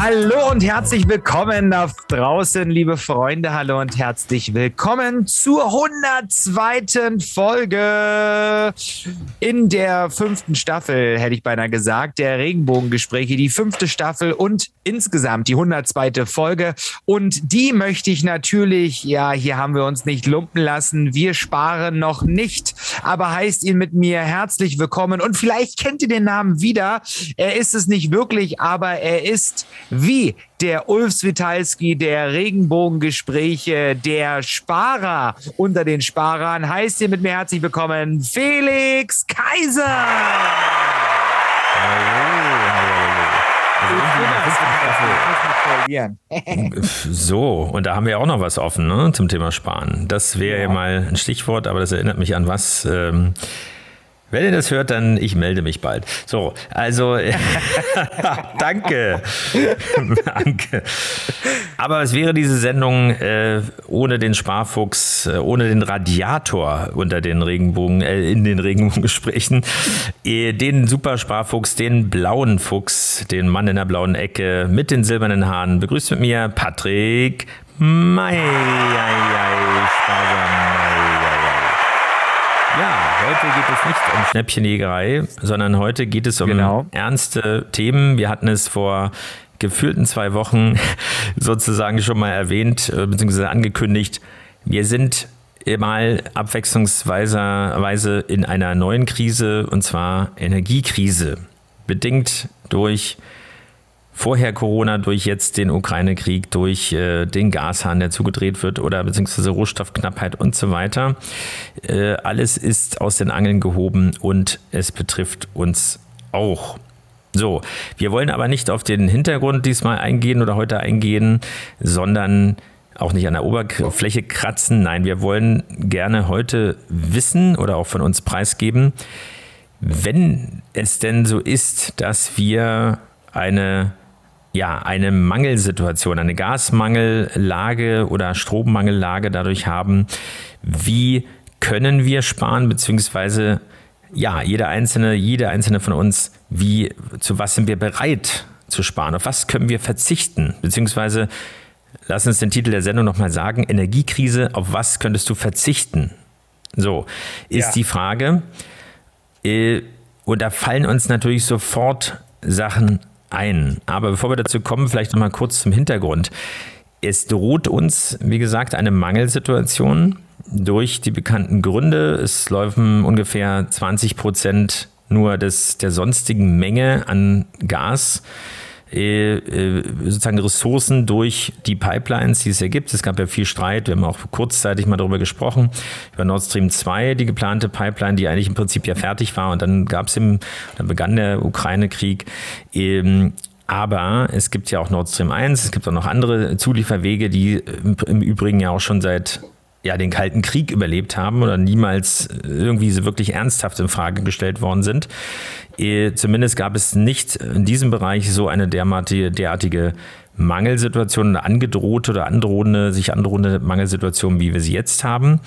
Hallo 0.00 0.52
und 0.52 0.62
herzlich 0.62 1.08
willkommen 1.08 1.72
da 1.72 1.90
draußen, 2.06 2.70
liebe 2.70 2.96
Freunde. 2.96 3.52
Hallo 3.52 3.80
und 3.80 3.98
herzlich 3.98 4.54
willkommen 4.54 5.26
zur 5.26 5.64
102. 5.64 7.18
Folge 7.18 8.72
in 9.40 9.68
der 9.68 10.08
fünften 10.10 10.54
Staffel, 10.54 11.18
hätte 11.18 11.34
ich 11.34 11.42
beinahe 11.42 11.68
gesagt, 11.68 12.20
der 12.20 12.38
Regenbogengespräche, 12.38 13.34
die 13.34 13.48
fünfte 13.48 13.88
Staffel 13.88 14.32
und 14.32 14.68
insgesamt 14.84 15.48
die 15.48 15.54
102. 15.54 16.26
Folge. 16.26 16.76
Und 17.04 17.52
die 17.52 17.72
möchte 17.72 18.12
ich 18.12 18.22
natürlich, 18.22 19.02
ja, 19.02 19.32
hier 19.32 19.56
haben 19.56 19.74
wir 19.74 19.84
uns 19.84 20.04
nicht 20.04 20.26
lumpen 20.26 20.62
lassen. 20.62 21.12
Wir 21.12 21.34
sparen 21.34 21.98
noch 21.98 22.22
nicht, 22.22 22.74
aber 23.02 23.32
heißt 23.32 23.64
ihn 23.64 23.76
mit 23.76 23.94
mir 23.94 24.20
herzlich 24.20 24.78
willkommen. 24.78 25.20
Und 25.20 25.36
vielleicht 25.36 25.76
kennt 25.76 26.02
ihr 26.02 26.08
den 26.08 26.24
Namen 26.24 26.62
wieder. 26.62 27.02
Er 27.36 27.56
ist 27.56 27.74
es 27.74 27.88
nicht 27.88 28.12
wirklich, 28.12 28.60
aber 28.60 28.92
er 28.92 29.24
ist 29.24 29.66
wie 29.90 30.34
der 30.60 30.88
Ulf 30.88 31.12
Switalski 31.12 31.96
der 31.96 32.32
Regenbogengespräche, 32.32 33.96
der 33.96 34.42
Sparer 34.42 35.36
unter 35.56 35.84
den 35.84 36.00
Sparern, 36.00 36.68
heißt 36.68 37.00
ihr 37.00 37.08
mit 37.08 37.22
mir 37.22 37.32
herzlich 37.32 37.62
willkommen 37.62 38.20
Felix 38.20 39.26
Kaiser. 39.26 39.96
So, 47.10 47.62
und 47.62 47.86
da 47.86 47.96
haben 47.96 48.06
wir 48.06 48.18
auch 48.18 48.26
noch 48.26 48.40
was 48.40 48.58
offen 48.58 48.88
ne, 48.88 49.12
zum 49.12 49.28
Thema 49.28 49.52
Sparen. 49.52 50.06
Das 50.08 50.38
wäre 50.38 50.62
ja. 50.62 50.68
mal 50.68 51.06
ein 51.08 51.16
Stichwort, 51.16 51.66
aber 51.66 51.80
das 51.80 51.92
erinnert 51.92 52.18
mich 52.18 52.36
an 52.36 52.46
was. 52.46 52.84
Ähm, 52.84 53.34
wenn 54.30 54.44
ihr 54.44 54.52
das 54.52 54.70
hört, 54.70 54.90
dann 54.90 55.16
ich 55.16 55.34
melde 55.34 55.62
mich 55.62 55.80
bald. 55.80 56.04
So, 56.26 56.54
also 56.70 57.18
danke. 58.58 59.22
danke. 60.24 60.82
Aber 61.76 62.02
es 62.02 62.12
wäre 62.12 62.34
diese 62.34 62.56
Sendung 62.58 63.10
äh, 63.10 63.62
ohne 63.86 64.18
den 64.18 64.34
Sparfuchs, 64.34 65.26
äh, 65.26 65.38
ohne 65.38 65.68
den 65.68 65.82
Radiator 65.82 66.90
unter 66.94 67.20
den 67.20 67.42
Regenbogen, 67.42 68.02
äh, 68.02 68.30
in 68.30 68.44
den 68.44 68.58
Regenbogengesprächen, 68.58 69.62
äh, 70.24 70.52
den 70.52 70.86
Super 70.86 71.18
Sparfuchs, 71.18 71.76
den 71.76 72.10
blauen 72.10 72.58
Fuchs, 72.58 73.26
den 73.30 73.48
Mann 73.48 73.68
in 73.68 73.76
der 73.76 73.84
blauen 73.84 74.14
Ecke 74.14 74.66
mit 74.70 74.90
den 74.90 75.04
silbernen 75.04 75.46
Haaren. 75.46 75.80
Begrüßt 75.80 76.10
mit 76.12 76.20
mir 76.20 76.48
Patrick 76.48 77.46
May. 77.78 78.38
Geht 83.54 83.64
es 83.64 83.86
nicht 83.86 84.14
um 84.14 84.24
Schnäppchenjägerei, 84.30 85.22
sondern 85.40 85.78
heute 85.78 86.06
geht 86.06 86.26
es 86.26 86.40
um 86.42 86.48
genau. 86.48 86.84
ernste 86.90 87.66
Themen. 87.72 88.18
Wir 88.18 88.28
hatten 88.28 88.46
es 88.46 88.68
vor 88.68 89.10
gefühlten 89.58 90.04
zwei 90.04 90.34
Wochen 90.34 90.78
sozusagen 91.36 92.02
schon 92.02 92.18
mal 92.18 92.30
erwähnt 92.30 92.90
äh, 92.90 93.06
bzw. 93.06 93.46
angekündigt. 93.46 94.20
Wir 94.66 94.84
sind 94.84 95.28
mal 95.78 96.22
abwechslungsweise 96.34 98.24
in 98.28 98.44
einer 98.44 98.74
neuen 98.74 99.06
Krise 99.06 99.66
und 99.66 99.82
zwar 99.82 100.32
Energiekrise, 100.36 101.38
bedingt 101.86 102.48
durch 102.68 103.16
vorher 104.18 104.52
Corona, 104.52 104.98
durch 104.98 105.26
jetzt 105.26 105.58
den 105.58 105.70
Ukraine-Krieg, 105.70 106.50
durch 106.50 106.92
äh, 106.92 107.24
den 107.24 107.52
Gashahn, 107.52 108.00
der 108.00 108.10
zugedreht 108.10 108.60
wird 108.64 108.80
oder 108.80 109.04
beziehungsweise 109.04 109.50
Rohstoffknappheit 109.50 110.34
und 110.34 110.56
so 110.56 110.72
weiter. 110.72 111.14
Äh, 111.86 112.14
alles 112.14 112.56
ist 112.56 113.00
aus 113.00 113.16
den 113.16 113.30
Angeln 113.30 113.60
gehoben 113.60 114.16
und 114.20 114.58
es 114.72 114.90
betrifft 114.90 115.46
uns 115.54 116.00
auch. 116.32 116.78
So, 117.32 117.62
wir 117.96 118.10
wollen 118.10 118.28
aber 118.28 118.48
nicht 118.48 118.70
auf 118.70 118.82
den 118.82 119.06
Hintergrund 119.06 119.64
diesmal 119.64 119.98
eingehen 119.98 120.42
oder 120.42 120.56
heute 120.56 120.80
eingehen, 120.80 121.40
sondern 121.78 122.56
auch 122.96 123.12
nicht 123.12 123.28
an 123.28 123.34
der 123.34 123.44
Oberfläche 123.44 124.24
kratzen. 124.24 124.82
Nein, 124.82 125.04
wir 125.04 125.20
wollen 125.20 125.62
gerne 125.70 126.26
heute 126.26 126.76
wissen 126.88 127.54
oder 127.54 127.76
auch 127.76 127.86
von 127.86 128.00
uns 128.00 128.20
preisgeben, 128.20 128.92
wenn 129.78 130.62
es 130.72 130.98
denn 130.98 131.24
so 131.24 131.38
ist, 131.38 132.00
dass 132.00 132.36
wir 132.36 132.98
eine 133.32 133.92
ja, 134.58 134.80
eine 134.80 135.12
Mangelsituation, 135.12 136.18
eine 136.18 136.34
Gasmangellage 136.34 138.08
oder 138.08 138.34
Strommangellage 138.34 139.30
dadurch 139.30 139.68
haben, 139.68 140.06
wie 140.62 141.28
können 141.60 142.04
wir 142.04 142.22
sparen, 142.22 142.68
beziehungsweise 142.68 143.60
ja, 144.12 144.42
jeder 144.42 144.68
einzelne, 144.68 145.14
jede 145.14 145.48
einzelne 145.48 145.78
von 145.78 145.92
uns, 145.92 146.32
wie, 146.50 146.92
zu 147.20 147.38
was 147.38 147.54
sind 147.54 147.68
wir 147.68 147.78
bereit 147.78 148.46
zu 148.66 148.82
sparen, 148.82 149.14
auf 149.14 149.26
was 149.26 149.46
können 149.46 149.68
wir 149.68 149.78
verzichten, 149.78 150.54
beziehungsweise 150.60 151.28
lass 152.08 152.26
uns 152.26 152.40
den 152.40 152.50
Titel 152.50 152.72
der 152.72 152.82
Sendung 152.82 153.04
nochmal 153.04 153.30
sagen, 153.30 153.62
Energiekrise, 153.62 154.50
auf 154.54 154.72
was 154.72 154.98
könntest 154.98 155.30
du 155.30 155.36
verzichten? 155.36 156.10
So, 156.74 157.06
ist 157.48 157.66
ja. 157.66 157.72
die 157.72 157.84
Frage. 157.84 158.42
Äh, 159.44 159.82
und 160.24 160.42
da 160.42 160.50
fallen 160.50 160.84
uns 160.84 161.08
natürlich 161.08 161.44
sofort 161.44 162.18
Sachen 162.42 163.00
ein. 163.30 163.78
Aber 163.86 164.10
bevor 164.12 164.30
wir 164.30 164.36
dazu 164.36 164.60
kommen, 164.60 164.88
vielleicht 164.88 165.12
noch 165.12 165.20
mal 165.20 165.30
kurz 165.30 165.60
zum 165.60 165.72
Hintergrund. 165.72 166.30
Es 167.00 167.26
droht 167.26 167.68
uns, 167.68 168.18
wie 168.20 168.38
gesagt, 168.38 168.74
eine 168.74 168.90
Mangelsituation 168.90 170.18
durch 170.50 171.00
die 171.00 171.10
bekannten 171.10 171.62
Gründe. 171.62 172.14
Es 172.14 172.50
laufen 172.50 173.04
ungefähr 173.04 173.66
20 173.70 174.16
Prozent 174.16 174.88
nur 175.08 175.38
des, 175.38 175.78
der 175.78 175.90
sonstigen 175.90 176.58
Menge 176.58 177.04
an 177.06 177.46
Gas 177.66 178.22
sozusagen 178.90 180.38
Ressourcen 180.38 181.06
durch 181.06 181.52
die 181.66 181.76
Pipelines, 181.76 182.40
die 182.40 182.50
es 182.50 182.60
ja 182.60 182.68
gibt. 182.68 182.92
Es 182.94 183.02
gab 183.02 183.18
ja 183.18 183.26
viel 183.26 183.44
Streit. 183.44 183.88
Wir 183.88 183.96
haben 183.96 184.04
auch 184.04 184.18
kurzzeitig 184.30 184.86
mal 184.86 184.96
darüber 184.96 185.18
gesprochen, 185.18 185.70
über 186.14 186.24
Nord 186.24 186.42
Stream 186.42 186.70
2, 186.70 187.14
die 187.14 187.26
geplante 187.26 187.68
Pipeline, 187.68 188.16
die 188.16 188.28
eigentlich 188.28 188.48
im 188.48 188.54
Prinzip 188.54 188.86
ja 188.86 188.94
fertig 188.94 189.36
war. 189.36 189.50
Und 189.52 189.62
dann 189.62 189.84
gab 189.84 190.06
es 190.06 190.16
im, 190.16 190.40
dann 190.76 190.86
begann 190.86 191.16
der 191.16 191.44
Ukraine-Krieg. 191.44 192.24
Ähm, 192.72 193.34
aber 193.66 194.28
es 194.32 194.50
gibt 194.50 194.70
ja 194.70 194.80
auch 194.80 194.88
Nord 194.88 195.10
Stream 195.10 195.30
1, 195.30 195.64
es 195.64 195.70
gibt 195.70 195.86
auch 195.86 195.92
noch 195.92 196.06
andere 196.06 196.56
Zulieferwege, 196.56 197.28
die 197.28 197.62
im 198.06 198.22
Übrigen 198.22 198.60
ja 198.60 198.70
auch 198.70 198.80
schon 198.80 199.02
seit 199.02 199.42
ja, 199.82 199.96
den 199.96 200.10
Kalten 200.10 200.42
Krieg 200.42 200.70
überlebt 200.70 201.16
haben 201.16 201.42
oder 201.42 201.56
niemals 201.56 202.28
irgendwie 202.44 202.90
so 202.90 203.04
wirklich 203.04 203.34
ernsthaft 203.34 203.78
in 203.80 203.88
Frage 203.88 204.22
gestellt 204.22 204.60
worden 204.60 204.82
sind. 204.82 205.08
Eh, 205.78 206.12
zumindest 206.14 206.56
gab 206.56 206.74
es 206.74 206.94
nicht 206.94 207.36
in 207.36 207.64
diesem 207.64 207.90
Bereich 207.90 208.32
so 208.32 208.48
eine 208.48 208.66
derartige, 208.68 209.94
Mangelsituation, 210.38 211.28
eine 211.28 211.44
angedrohte 211.44 212.12
oder 212.12 212.26
androhende, 212.26 212.92
sich 212.92 213.12
androhende 213.12 213.58
Mangelsituation, 213.58 214.40
wie 214.40 214.54
wir 214.54 214.60
sie 214.60 214.72
jetzt 214.72 215.04
haben. 215.04 215.40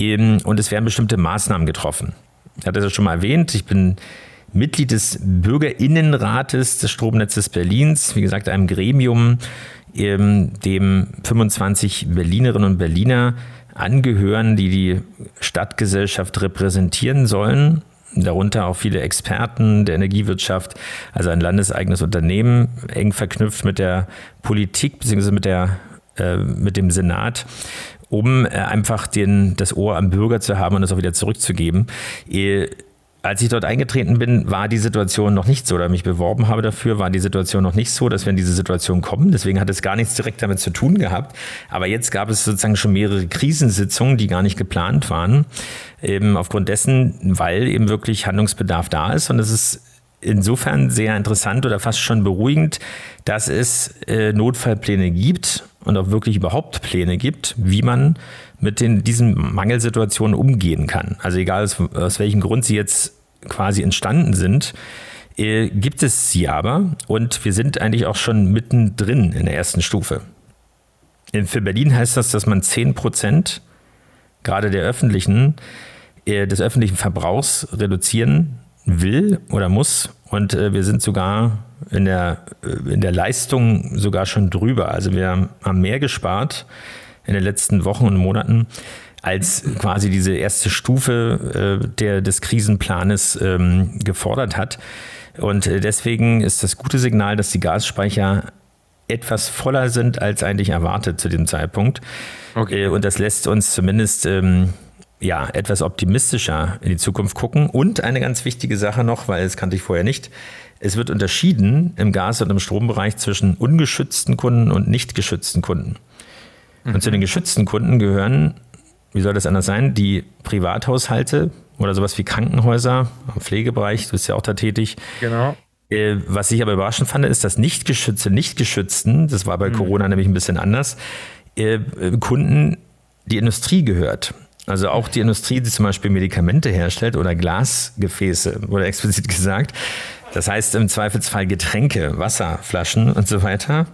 Und 0.00 0.58
es 0.58 0.70
werden 0.72 0.84
bestimmte 0.84 1.16
Maßnahmen 1.16 1.66
getroffen. 1.66 2.14
Ich 2.58 2.66
hatte 2.66 2.80
das 2.80 2.92
schon 2.92 3.04
mal 3.04 3.16
erwähnt. 3.16 3.54
Ich 3.54 3.66
bin 3.66 3.96
Mitglied 4.52 4.90
des 4.90 5.20
Bürgerinnenrates 5.22 6.78
des 6.78 6.90
Stromnetzes 6.90 7.50
Berlins, 7.50 8.16
wie 8.16 8.20
gesagt, 8.22 8.48
einem 8.48 8.66
Gremium, 8.66 9.38
dem 9.94 11.08
25 11.22 12.08
Berlinerinnen 12.08 12.72
und 12.72 12.78
Berliner 12.78 13.34
angehören, 13.74 14.56
die 14.56 14.68
die 14.68 15.00
Stadtgesellschaft 15.40 16.40
repräsentieren 16.42 17.26
sollen. 17.26 17.82
Darunter 18.14 18.66
auch 18.66 18.76
viele 18.76 19.00
Experten 19.00 19.86
der 19.86 19.94
Energiewirtschaft, 19.94 20.74
also 21.12 21.30
ein 21.30 21.40
landeseigenes 21.40 22.02
Unternehmen, 22.02 22.68
eng 22.92 23.12
verknüpft 23.12 23.64
mit 23.64 23.78
der 23.78 24.06
Politik 24.42 24.98
bzw. 24.98 25.30
mit, 25.30 25.46
äh, 25.46 26.36
mit 26.36 26.76
dem 26.76 26.90
Senat 26.90 27.46
um 28.10 28.44
äh, 28.44 28.50
einfach 28.50 29.06
den, 29.06 29.56
das 29.56 29.74
Ohr 29.74 29.96
am 29.96 30.10
Bürger 30.10 30.40
zu 30.40 30.58
haben 30.58 30.76
und 30.76 30.82
es 30.82 30.92
auch 30.92 30.98
wieder 30.98 31.14
zurückzugeben 31.14 31.86
als 33.22 33.40
ich 33.40 33.48
dort 33.48 33.64
eingetreten 33.64 34.18
bin, 34.18 34.50
war 34.50 34.66
die 34.66 34.78
Situation 34.78 35.32
noch 35.32 35.46
nicht 35.46 35.66
so, 35.66 35.76
oder 35.76 35.88
mich 35.88 36.02
beworben 36.02 36.48
habe 36.48 36.60
dafür, 36.60 36.98
war 36.98 37.08
die 37.08 37.20
Situation 37.20 37.62
noch 37.62 37.74
nicht 37.74 37.92
so, 37.92 38.08
dass 38.08 38.26
wir 38.26 38.30
in 38.30 38.36
diese 38.36 38.52
Situation 38.52 39.00
kommen. 39.00 39.30
Deswegen 39.30 39.60
hat 39.60 39.70
es 39.70 39.80
gar 39.80 39.94
nichts 39.94 40.14
direkt 40.14 40.42
damit 40.42 40.58
zu 40.58 40.70
tun 40.70 40.98
gehabt. 40.98 41.36
Aber 41.70 41.86
jetzt 41.86 42.10
gab 42.10 42.28
es 42.30 42.44
sozusagen 42.44 42.74
schon 42.74 42.92
mehrere 42.92 43.26
Krisensitzungen, 43.28 44.16
die 44.16 44.26
gar 44.26 44.42
nicht 44.42 44.58
geplant 44.58 45.08
waren. 45.08 45.46
Eben 46.02 46.36
aufgrund 46.36 46.68
dessen, 46.68 47.14
weil 47.22 47.68
eben 47.68 47.88
wirklich 47.88 48.26
Handlungsbedarf 48.26 48.88
da 48.88 49.12
ist. 49.12 49.30
Und 49.30 49.38
es 49.38 49.50
ist 49.50 49.80
insofern 50.22 50.90
sehr 50.90 51.16
interessant 51.16 51.66
oder 51.66 51.78
fast 51.80 52.00
schon 52.00 52.24
beruhigend, 52.24 52.78
dass 53.24 53.48
es 53.48 53.94
äh, 54.06 54.32
Notfallpläne 54.32 55.10
gibt 55.10 55.64
und 55.84 55.96
auch 55.96 56.10
wirklich 56.10 56.36
überhaupt 56.36 56.82
Pläne 56.82 57.16
gibt, 57.18 57.54
wie 57.58 57.82
man 57.82 58.16
mit 58.60 58.80
den, 58.80 59.02
diesen 59.04 59.34
Mangelsituationen 59.54 60.34
umgehen 60.34 60.86
kann. 60.86 61.16
Also 61.20 61.38
egal 61.38 61.64
aus, 61.64 61.80
aus 61.80 62.18
welchem 62.18 62.40
Grund 62.40 62.64
sie 62.64 62.76
jetzt 62.76 63.14
quasi 63.48 63.82
entstanden 63.82 64.34
sind, 64.34 64.72
äh, 65.36 65.68
gibt 65.68 66.02
es 66.02 66.30
sie 66.30 66.48
aber 66.48 66.96
und 67.08 67.44
wir 67.44 67.52
sind 67.52 67.80
eigentlich 67.80 68.06
auch 68.06 68.16
schon 68.16 68.52
mittendrin 68.52 69.32
in 69.32 69.46
der 69.46 69.54
ersten 69.54 69.82
Stufe. 69.82 70.20
Für 71.46 71.62
Berlin 71.62 71.94
heißt 71.94 72.16
das, 72.16 72.30
dass 72.30 72.46
man 72.46 72.62
10 72.62 72.94
Prozent 72.94 73.62
gerade 74.42 74.70
der 74.70 74.82
öffentlichen, 74.82 75.56
äh, 76.26 76.46
des 76.46 76.60
öffentlichen 76.60 76.96
Verbrauchs 76.96 77.68
reduzieren 77.72 78.58
will 78.84 79.40
oder 79.50 79.68
muss. 79.68 80.10
Und 80.30 80.54
äh, 80.54 80.72
wir 80.72 80.84
sind 80.84 81.02
sogar 81.02 81.58
in 81.90 82.04
der, 82.04 82.44
in 82.62 83.00
der 83.00 83.12
Leistung 83.12 83.98
sogar 83.98 84.26
schon 84.26 84.50
drüber. 84.50 84.92
Also 84.92 85.12
wir 85.12 85.48
haben 85.62 85.80
mehr 85.80 86.00
gespart 86.00 86.66
in 87.24 87.34
den 87.34 87.42
letzten 87.42 87.84
Wochen 87.84 88.06
und 88.06 88.16
Monaten 88.16 88.66
als 89.22 89.62
quasi 89.78 90.10
diese 90.10 90.34
erste 90.34 90.68
Stufe 90.68 91.80
äh, 91.82 91.88
der, 91.98 92.20
des 92.20 92.40
Krisenplanes 92.40 93.38
ähm, 93.40 93.98
gefordert 94.02 94.56
hat. 94.56 94.78
Und 95.38 95.66
äh, 95.66 95.80
deswegen 95.80 96.40
ist 96.40 96.62
das 96.62 96.76
gute 96.76 96.98
Signal, 96.98 97.36
dass 97.36 97.50
die 97.50 97.60
Gasspeicher 97.60 98.52
etwas 99.08 99.48
voller 99.48 99.90
sind 99.90 100.20
als 100.20 100.42
eigentlich 100.42 100.70
erwartet 100.70 101.20
zu 101.20 101.28
dem 101.28 101.46
Zeitpunkt. 101.46 102.00
Okay. 102.54 102.84
Äh, 102.84 102.88
und 102.88 103.04
das 103.04 103.18
lässt 103.18 103.46
uns 103.46 103.72
zumindest 103.72 104.26
ähm, 104.26 104.70
ja, 105.22 105.48
etwas 105.52 105.82
optimistischer 105.82 106.78
in 106.80 106.90
die 106.90 106.96
Zukunft 106.96 107.34
gucken. 107.34 107.70
Und 107.70 108.02
eine 108.02 108.20
ganz 108.20 108.44
wichtige 108.44 108.76
Sache 108.76 109.04
noch, 109.04 109.28
weil 109.28 109.44
das 109.44 109.56
kannte 109.56 109.76
ich 109.76 109.82
vorher 109.82 110.04
nicht. 110.04 110.30
Es 110.80 110.96
wird 110.96 111.10
unterschieden 111.10 111.94
im 111.96 112.12
Gas- 112.12 112.42
und 112.42 112.50
im 112.50 112.58
Strombereich 112.58 113.16
zwischen 113.16 113.54
ungeschützten 113.54 114.36
Kunden 114.36 114.72
und 114.72 114.88
nicht 114.88 115.14
geschützten 115.14 115.62
Kunden. 115.62 115.96
Mhm. 116.84 116.94
Und 116.94 117.02
zu 117.02 117.10
den 117.10 117.20
geschützten 117.20 117.64
Kunden 117.64 117.98
gehören 117.98 118.54
wie 119.12 119.20
soll 119.20 119.34
das 119.34 119.46
anders 119.46 119.66
sein, 119.66 119.94
die 119.94 120.24
Privathaushalte 120.42 121.50
oder 121.78 121.94
sowas 121.94 122.16
wie 122.18 122.24
Krankenhäuser, 122.24 123.10
im 123.34 123.40
Pflegebereich, 123.40 124.06
du 124.06 124.12
bist 124.12 124.28
ja 124.28 124.34
auch 124.34 124.42
da 124.42 124.54
tätig. 124.54 124.96
Genau. 125.20 125.56
Äh, 125.90 126.16
was 126.26 126.50
ich 126.50 126.62
aber 126.62 126.72
überraschend 126.72 127.08
fand, 127.08 127.24
ist, 127.24 127.44
dass 127.44 127.58
nicht 127.58 127.84
geschützte, 127.84 128.30
nicht 128.30 128.56
geschützten, 128.56 129.28
das 129.28 129.46
war 129.46 129.58
bei 129.58 129.68
mhm. 129.68 129.74
Corona 129.74 130.08
nämlich 130.08 130.26
ein 130.26 130.34
bisschen 130.34 130.56
anders, 130.56 130.96
äh, 131.56 131.78
Kunden 132.20 132.78
die 133.26 133.38
Industrie 133.38 133.84
gehört. 133.84 134.34
Also 134.66 134.90
auch 134.90 135.08
die 135.08 135.20
Industrie, 135.20 135.60
die 135.60 135.70
zum 135.70 135.84
Beispiel 135.84 136.10
Medikamente 136.10 136.70
herstellt 136.70 137.16
oder 137.16 137.34
Glasgefäße, 137.34 138.60
wurde 138.68 138.86
explizit 138.86 139.28
gesagt. 139.28 139.72
Das 140.34 140.48
heißt 140.48 140.74
im 140.76 140.88
Zweifelsfall 140.88 141.46
Getränke, 141.46 142.18
Wasserflaschen 142.18 143.12
und 143.12 143.28
so 143.28 143.42
weiter. 143.42 143.86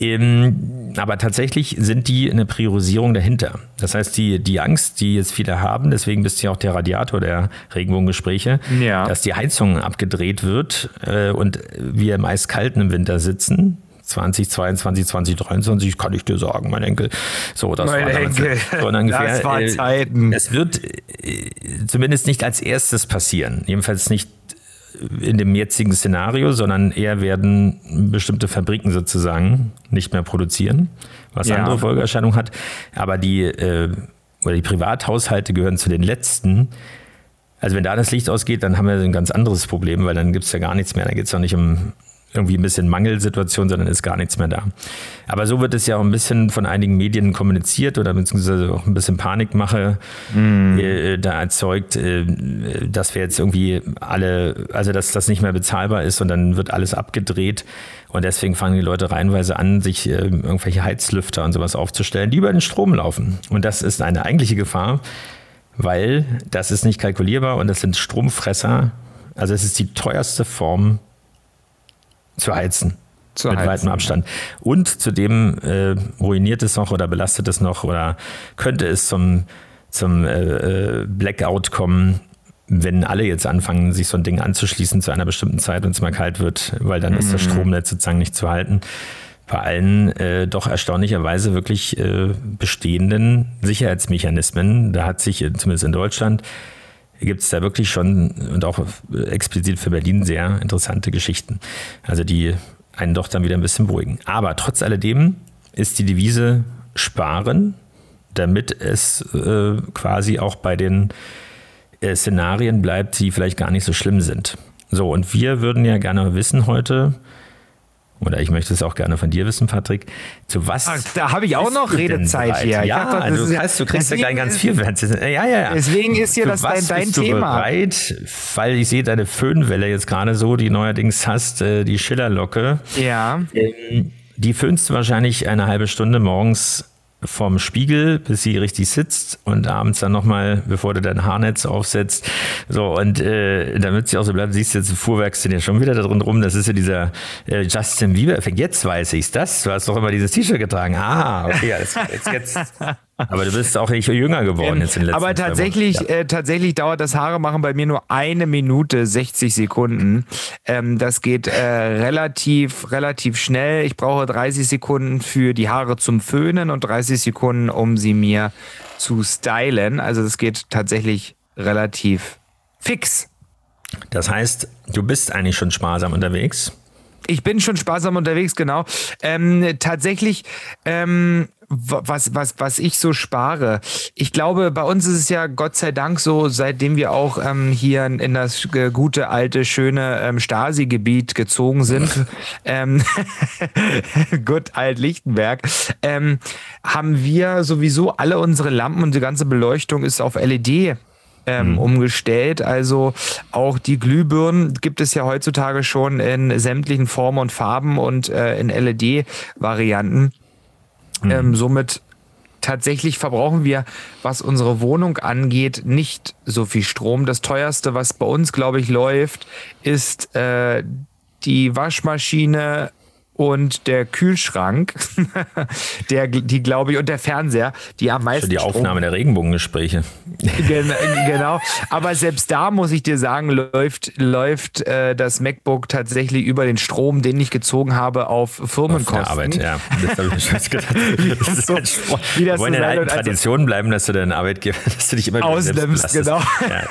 Ähm, 0.00 0.94
aber 0.96 1.18
tatsächlich 1.18 1.76
sind 1.78 2.08
die 2.08 2.30
eine 2.30 2.46
Priorisierung 2.46 3.12
dahinter. 3.12 3.60
Das 3.78 3.94
heißt, 3.94 4.16
die, 4.16 4.38
die 4.42 4.58
Angst, 4.58 5.02
die 5.02 5.16
jetzt 5.16 5.32
viele 5.32 5.60
haben, 5.60 5.90
deswegen 5.90 6.22
bist 6.22 6.40
du 6.40 6.46
ja 6.46 6.52
auch 6.52 6.56
der 6.56 6.74
Radiator 6.74 7.20
der 7.20 7.50
Regenbogengespräche, 7.74 8.60
ja. 8.80 9.04
dass 9.04 9.20
die 9.20 9.34
Heizung 9.34 9.78
abgedreht 9.78 10.42
wird 10.42 10.88
äh, 11.04 11.30
und 11.30 11.58
wir 11.78 12.14
im 12.14 12.24
Eiskalten 12.24 12.80
im 12.80 12.90
Winter 12.90 13.18
sitzen, 13.18 13.76
2022, 14.10 15.06
2023, 15.06 15.96
kann 15.96 16.12
ich 16.12 16.24
dir 16.24 16.38
sagen, 16.38 16.70
mein 16.70 16.82
Enkel. 16.82 17.10
So, 17.54 17.74
das 17.74 17.86
mein 17.86 18.06
war 18.06 18.12
Enkel. 18.12 18.56
So 18.80 18.88
ungefähr, 18.88 19.26
das 19.26 19.44
war 19.44 19.60
äh, 19.60 19.68
Zeiten. 19.68 20.32
Es 20.32 20.52
wird 20.52 20.80
äh, 20.84 21.50
zumindest 21.86 22.26
nicht 22.26 22.42
als 22.44 22.60
erstes 22.60 23.06
passieren. 23.06 23.62
Jedenfalls 23.66 24.10
nicht 24.10 24.28
in 25.20 25.38
dem 25.38 25.54
jetzigen 25.54 25.92
Szenario, 25.92 26.52
sondern 26.52 26.90
eher 26.90 27.20
werden 27.20 28.10
bestimmte 28.10 28.48
Fabriken 28.48 28.90
sozusagen 28.90 29.72
nicht 29.90 30.12
mehr 30.12 30.22
produzieren, 30.22 30.88
was 31.32 31.48
ja. 31.48 31.56
andere 31.56 31.78
Folgeerscheinungen 31.78 32.36
hat. 32.36 32.50
Aber 32.94 33.16
die, 33.16 33.42
äh, 33.42 33.92
oder 34.44 34.54
die 34.54 34.62
Privathaushalte 34.62 35.52
gehören 35.52 35.78
zu 35.78 35.88
den 35.88 36.02
letzten. 36.02 36.68
Also 37.60 37.76
wenn 37.76 37.84
da 37.84 37.94
das 37.94 38.10
Licht 38.10 38.28
ausgeht, 38.28 38.62
dann 38.62 38.76
haben 38.76 38.86
wir 38.86 38.94
ein 38.94 39.12
ganz 39.12 39.30
anderes 39.30 39.66
Problem, 39.66 40.04
weil 40.04 40.14
dann 40.14 40.32
gibt 40.32 40.46
es 40.46 40.52
ja 40.52 40.58
gar 40.58 40.74
nichts 40.74 40.96
mehr. 40.96 41.04
Da 41.04 41.12
geht 41.12 41.26
es 41.26 41.34
auch 41.34 41.38
nicht 41.38 41.54
um 41.54 41.92
irgendwie 42.32 42.56
ein 42.56 42.62
bisschen 42.62 42.88
Mangelsituation, 42.88 43.68
sondern 43.68 43.88
ist 43.88 44.02
gar 44.02 44.16
nichts 44.16 44.38
mehr 44.38 44.46
da. 44.46 44.64
Aber 45.26 45.46
so 45.46 45.60
wird 45.60 45.74
es 45.74 45.86
ja 45.86 45.96
auch 45.96 46.00
ein 46.00 46.12
bisschen 46.12 46.50
von 46.50 46.64
einigen 46.64 46.96
Medien 46.96 47.32
kommuniziert 47.32 47.98
oder 47.98 48.14
beziehungsweise 48.14 48.72
auch 48.72 48.86
ein 48.86 48.94
bisschen 48.94 49.16
Panikmache 49.16 49.98
mm. 50.32 50.78
äh, 50.78 51.18
da 51.18 51.40
erzeugt, 51.40 51.96
äh, 51.96 52.24
dass 52.86 53.14
wir 53.14 53.22
jetzt 53.22 53.38
irgendwie 53.38 53.82
alle, 54.00 54.68
also 54.72 54.92
dass 54.92 55.10
das 55.10 55.26
nicht 55.26 55.42
mehr 55.42 55.52
bezahlbar 55.52 56.04
ist 56.04 56.20
und 56.20 56.28
dann 56.28 56.56
wird 56.56 56.72
alles 56.72 56.94
abgedreht 56.94 57.64
und 58.08 58.24
deswegen 58.24 58.54
fangen 58.54 58.76
die 58.76 58.80
Leute 58.80 59.10
reihenweise 59.10 59.58
an, 59.58 59.80
sich 59.80 60.08
äh, 60.08 60.12
irgendwelche 60.12 60.84
Heizlüfter 60.84 61.44
und 61.44 61.52
sowas 61.52 61.74
aufzustellen, 61.74 62.30
die 62.30 62.36
über 62.36 62.52
den 62.52 62.60
Strom 62.60 62.94
laufen. 62.94 63.38
Und 63.50 63.64
das 63.64 63.82
ist 63.82 64.02
eine 64.02 64.24
eigentliche 64.24 64.54
Gefahr, 64.54 65.00
weil 65.76 66.24
das 66.48 66.70
ist 66.70 66.84
nicht 66.84 67.00
kalkulierbar 67.00 67.56
und 67.56 67.66
das 67.66 67.80
sind 67.80 67.96
Stromfresser. 67.96 68.92
Also 69.34 69.52
es 69.52 69.64
ist 69.64 69.78
die 69.80 69.94
teuerste 69.94 70.44
Form 70.44 71.00
zu 72.40 72.54
heizen. 72.54 72.94
Zu 73.34 73.48
mit 73.48 73.58
heizen. 73.58 73.68
weitem 73.68 73.88
Abstand. 73.88 74.26
Und 74.60 74.88
zudem 74.88 75.58
äh, 75.62 75.94
ruiniert 76.20 76.62
es 76.62 76.76
noch 76.76 76.90
oder 76.90 77.06
belastet 77.06 77.46
es 77.48 77.60
noch 77.60 77.84
oder 77.84 78.16
könnte 78.56 78.86
es 78.86 79.06
zum, 79.06 79.44
zum 79.88 80.24
äh, 80.24 81.02
äh, 81.02 81.06
Blackout 81.06 81.70
kommen, 81.70 82.20
wenn 82.66 83.04
alle 83.04 83.24
jetzt 83.24 83.46
anfangen, 83.46 83.92
sich 83.92 84.08
so 84.08 84.16
ein 84.16 84.24
Ding 84.24 84.40
anzuschließen 84.40 85.00
zu 85.00 85.10
einer 85.10 85.24
bestimmten 85.24 85.58
Zeit 85.58 85.84
und 85.84 85.92
es 85.92 86.00
mal 86.00 86.12
kalt 86.12 86.40
wird, 86.40 86.74
weil 86.80 87.00
dann 87.00 87.12
mhm. 87.12 87.18
ist 87.18 87.32
das 87.32 87.44
mhm. 87.46 87.50
Stromnetz 87.50 87.90
sozusagen 87.90 88.18
nicht 88.18 88.34
zu 88.34 88.48
halten. 88.48 88.80
Bei 89.46 89.58
allen 89.58 90.14
äh, 90.16 90.46
doch 90.46 90.68
erstaunlicherweise 90.68 91.54
wirklich 91.54 91.98
äh, 91.98 92.28
bestehenden 92.58 93.46
Sicherheitsmechanismen, 93.62 94.92
da 94.92 95.06
hat 95.06 95.20
sich 95.20 95.38
zumindest 95.56 95.84
in 95.84 95.92
Deutschland 95.92 96.42
gibt 97.20 97.42
es 97.42 97.50
da 97.50 97.62
wirklich 97.62 97.90
schon 97.90 98.30
und 98.52 98.64
auch 98.64 98.78
explizit 99.26 99.78
für 99.78 99.90
Berlin 99.90 100.24
sehr 100.24 100.60
interessante 100.62 101.10
Geschichten. 101.10 101.60
Also 102.02 102.24
die 102.24 102.54
einen 102.96 103.14
doch 103.14 103.28
dann 103.28 103.44
wieder 103.44 103.56
ein 103.56 103.62
bisschen 103.62 103.86
beruhigen. 103.86 104.18
Aber 104.24 104.56
trotz 104.56 104.82
alledem 104.82 105.36
ist 105.72 105.98
die 105.98 106.04
Devise 106.04 106.64
sparen, 106.94 107.74
damit 108.34 108.72
es 108.80 109.22
äh, 109.34 109.76
quasi 109.94 110.38
auch 110.38 110.56
bei 110.56 110.76
den 110.76 111.10
äh, 112.00 112.14
Szenarien 112.14 112.82
bleibt, 112.82 113.18
die 113.18 113.30
vielleicht 113.30 113.56
gar 113.56 113.70
nicht 113.70 113.84
so 113.84 113.92
schlimm 113.92 114.20
sind. 114.20 114.56
So, 114.90 115.10
und 115.10 115.32
wir 115.34 115.60
würden 115.60 115.84
ja 115.84 115.98
gerne 115.98 116.34
wissen 116.34 116.66
heute, 116.66 117.14
oder 118.20 118.40
ich 118.40 118.50
möchte 118.50 118.74
es 118.74 118.82
auch 118.82 118.94
gerne 118.94 119.16
von 119.16 119.30
dir 119.30 119.46
wissen, 119.46 119.66
Patrick, 119.66 120.06
zu 120.46 120.66
was. 120.66 120.88
Ach, 120.88 121.00
da 121.14 121.32
habe 121.32 121.46
ich 121.46 121.56
auch 121.56 121.70
noch 121.70 121.92
Redezeit 121.92 122.58
hier. 122.58 122.84
Ja, 122.84 123.08
also 123.08 123.46
du, 123.46 123.54
kannst, 123.54 123.80
du 123.80 123.86
kriegst 123.86 124.10
ja 124.10 124.16
gleich 124.18 124.36
ganz 124.36 124.58
viel. 124.58 124.76
Ja, 124.76 125.26
ja, 125.26 125.46
ja. 125.46 125.74
Deswegen 125.74 126.16
ist 126.16 126.34
hier 126.34 126.46
das 126.46 126.60
dein, 126.60 126.86
dein 126.86 127.04
bist 127.04 127.14
Thema. 127.14 127.34
Du 127.34 127.40
bereit, 127.40 128.14
weil 128.54 128.74
ich 128.74 128.88
sehe 128.88 129.02
deine 129.02 129.24
Föhnwelle 129.24 129.88
jetzt 129.88 130.06
gerade 130.06 130.34
so, 130.34 130.56
die 130.56 130.68
neuerdings 130.68 131.26
hast, 131.26 131.62
äh, 131.62 131.84
die 131.84 131.98
Schillerlocke. 131.98 132.80
Ja. 132.96 133.40
Ähm, 133.54 134.12
die 134.36 134.54
föhnst 134.54 134.88
du 134.88 134.94
wahrscheinlich 134.94 135.48
eine 135.48 135.66
halbe 135.66 135.86
Stunde 135.86 136.18
morgens 136.18 136.89
vorm 137.22 137.58
Spiegel, 137.58 138.18
bis 138.18 138.42
sie 138.42 138.56
richtig 138.56 138.88
sitzt 138.88 139.38
und 139.44 139.66
abends 139.66 140.00
dann 140.00 140.12
nochmal, 140.12 140.62
bevor 140.66 140.94
du 140.94 141.00
dein 141.00 141.24
Haarnetz 141.24 141.66
aufsetzt. 141.66 142.28
So, 142.68 142.94
und 142.96 143.20
äh, 143.20 143.78
damit 143.78 144.08
sie 144.08 144.18
auch 144.18 144.22
so 144.22 144.32
bleibt, 144.32 144.54
siehst 144.54 144.74
du 144.74 144.78
jetzt, 144.78 144.92
fuhrwerkst 144.92 145.44
du 145.44 145.50
ja 145.50 145.60
schon 145.60 145.80
wieder 145.80 145.94
da 145.94 146.02
drin 146.02 146.20
rum. 146.20 146.40
Das 146.40 146.54
ist 146.54 146.66
ja 146.66 146.72
dieser 146.72 147.12
äh, 147.46 147.62
Justin 147.62 148.14
Bieber-Effekt. 148.14 148.58
Jetzt 148.58 148.84
weiß 148.84 149.12
ich's. 149.12 149.30
Das, 149.30 149.62
du 149.62 149.70
hast 149.70 149.88
doch 149.88 149.96
immer 149.96 150.10
dieses 150.10 150.30
T-Shirt 150.30 150.58
getragen. 150.58 150.96
Ah, 150.96 151.46
okay, 151.46 151.68
jetzt, 151.68 151.96
jetzt, 152.10 152.32
jetzt 152.32 152.58
aber 153.28 153.44
du 153.44 153.52
bist 153.52 153.76
auch 153.76 153.90
nicht 153.90 154.08
jünger 154.08 154.44
geworden 154.44 154.76
ähm, 154.76 154.82
jetzt 154.82 154.96
in 154.96 155.02
den 155.02 155.06
letzten 155.06 155.22
Aber 155.22 155.34
tatsächlich, 155.34 156.00
ja. 156.00 156.06
äh, 156.06 156.26
tatsächlich 156.26 156.74
dauert 156.74 157.00
das 157.00 157.14
Haare 157.14 157.40
machen 157.40 157.62
bei 157.62 157.74
mir 157.74 157.86
nur 157.86 158.02
eine 158.08 158.46
Minute 158.46 159.06
60 159.06 159.54
Sekunden. 159.54 160.26
Ähm, 160.64 160.98
das 160.98 161.20
geht 161.20 161.46
äh, 161.46 161.60
relativ, 161.60 162.90
relativ 162.90 163.36
schnell. 163.36 163.84
Ich 163.84 163.96
brauche 163.96 164.26
30 164.26 164.66
Sekunden 164.66 165.20
für 165.20 165.54
die 165.54 165.68
Haare 165.68 165.96
zum 165.96 166.20
Föhnen 166.20 166.70
und 166.70 166.84
30 166.84 167.20
Sekunden, 167.20 167.70
um 167.70 167.96
sie 167.96 168.14
mir 168.14 168.52
zu 168.98 169.22
stylen. 169.22 170.00
Also 170.00 170.22
das 170.22 170.38
geht 170.38 170.70
tatsächlich 170.70 171.36
relativ 171.56 172.38
fix. 172.78 173.28
Das 174.10 174.30
heißt, 174.30 174.68
du 174.88 175.02
bist 175.02 175.32
eigentlich 175.32 175.56
schon 175.56 175.70
sparsam 175.70 176.12
unterwegs. 176.12 176.72
Ich 177.26 177.42
bin 177.42 177.60
schon 177.60 177.76
sparsam 177.76 178.16
unterwegs, 178.16 178.56
genau. 178.56 178.84
Ähm, 179.22 179.76
tatsächlich 179.78 180.44
ähm, 180.84 181.48
was, 181.70 182.34
was, 182.34 182.54
was 182.58 182.78
ich 182.80 182.98
so 182.98 183.12
spare. 183.12 183.80
Ich 184.16 184.32
glaube, 184.32 184.72
bei 184.72 184.82
uns 184.82 185.06
ist 185.06 185.14
es 185.14 185.28
ja 185.28 185.46
Gott 185.46 185.76
sei 185.76 185.92
Dank 185.92 186.18
so, 186.18 186.48
seitdem 186.48 186.96
wir 186.96 187.12
auch 187.12 187.38
ähm, 187.38 187.70
hier 187.70 188.04
in 188.06 188.34
das 188.34 188.68
gute, 188.92 189.28
alte, 189.28 189.64
schöne 189.64 190.20
ähm, 190.20 190.40
Stasi-Gebiet 190.40 191.36
gezogen 191.36 191.84
sind, 191.84 192.26
ähm, 192.64 193.02
gut 194.44 194.72
alt 194.74 194.98
Lichtenberg, 194.98 195.62
ähm, 196.02 196.40
haben 196.82 197.22
wir 197.22 197.62
sowieso 197.62 198.16
alle 198.16 198.40
unsere 198.40 198.70
Lampen 198.70 199.04
und 199.04 199.14
die 199.14 199.20
ganze 199.20 199.46
Beleuchtung 199.46 200.02
ist 200.02 200.20
auf 200.20 200.34
LED 200.34 200.96
ähm, 201.46 201.72
mhm. 201.72 201.78
umgestellt. 201.78 202.62
Also 202.62 203.14
auch 203.52 203.78
die 203.78 203.98
Glühbirnen 203.98 204.74
gibt 204.74 205.00
es 205.00 205.14
ja 205.14 205.24
heutzutage 205.24 205.84
schon 205.84 206.18
in 206.18 206.58
sämtlichen 206.58 207.06
Formen 207.06 207.38
und 207.38 207.52
Farben 207.52 207.96
und 207.96 208.28
äh, 208.28 208.58
in 208.58 208.68
LED-Varianten. 208.70 210.32
Mhm. 211.22 211.30
Ähm, 211.30 211.54
somit 211.56 212.02
tatsächlich 212.60 213.18
verbrauchen 213.18 213.64
wir, 213.64 213.84
was 214.22 214.42
unsere 214.42 214.80
Wohnung 214.80 215.18
angeht, 215.18 215.82
nicht 215.84 216.34
so 216.44 216.66
viel 216.66 216.82
Strom. 216.82 217.26
Das 217.26 217.40
teuerste, 217.40 217.94
was 217.94 218.12
bei 218.12 218.26
uns, 218.26 218.52
glaube 218.52 218.80
ich, 218.80 218.88
läuft, 218.88 219.46
ist 219.82 220.34
äh, 220.36 220.84
die 221.44 221.74
Waschmaschine 221.74 222.92
und 223.40 223.86
der 223.86 224.04
Kühlschrank, 224.04 224.92
der, 226.10 226.28
die 226.28 226.62
glaube 226.62 226.92
ich, 226.92 226.98
und 226.98 227.08
der 227.08 227.18
Fernseher, 227.18 227.72
die 227.98 228.10
am 228.10 228.22
meisten. 228.22 228.48
Für 228.48 228.50
die 228.50 228.58
Aufnahme 228.58 229.00
der 229.00 229.12
Regenbogengespräche. 229.12 230.04
Gen 230.68 230.92
genau. 231.26 231.58
Aber 231.88 232.14
selbst 232.14 232.50
da 232.50 232.70
muss 232.70 232.92
ich 232.92 233.02
dir 233.02 233.16
sagen, 233.16 233.48
läuft, 233.48 234.12
läuft 234.18 234.82
äh, 234.82 235.16
das 235.16 235.40
MacBook 235.40 235.88
tatsächlich 235.88 236.44
über 236.44 236.66
den 236.66 236.76
Strom, 236.76 237.22
den 237.22 237.40
ich 237.40 237.48
gezogen 237.48 237.94
habe, 237.94 238.26
auf 238.26 238.60
Firmenkosten. 238.62 239.22
Auf 239.22 239.30
Arbeit, 239.30 239.54
ja. 239.54 239.80
Das 240.06 240.18
habe 240.18 240.36
ich 240.36 240.44
schon 240.44 240.60
gedacht. 240.60 240.96
Das 241.40 241.58
ist 241.58 241.66
so, 241.66 241.78
wie 242.36 242.44
das 242.44 242.58
wollen 242.58 242.74
so 242.74 242.76
in 242.76 242.82
der 242.82 242.88
alten 242.88 243.08
Tradition 243.08 243.64
bleiben, 243.64 243.90
dass 243.90 244.04
du 244.04 244.12
deinen 244.12 244.32
Arbeitgeber, 244.32 244.76
dass 244.84 245.08
du 245.08 245.16
dich 245.16 245.28
immer 245.28 245.42
ausnimmst, 245.44 246.12
genau. 246.12 246.40
Ja. 246.60 246.82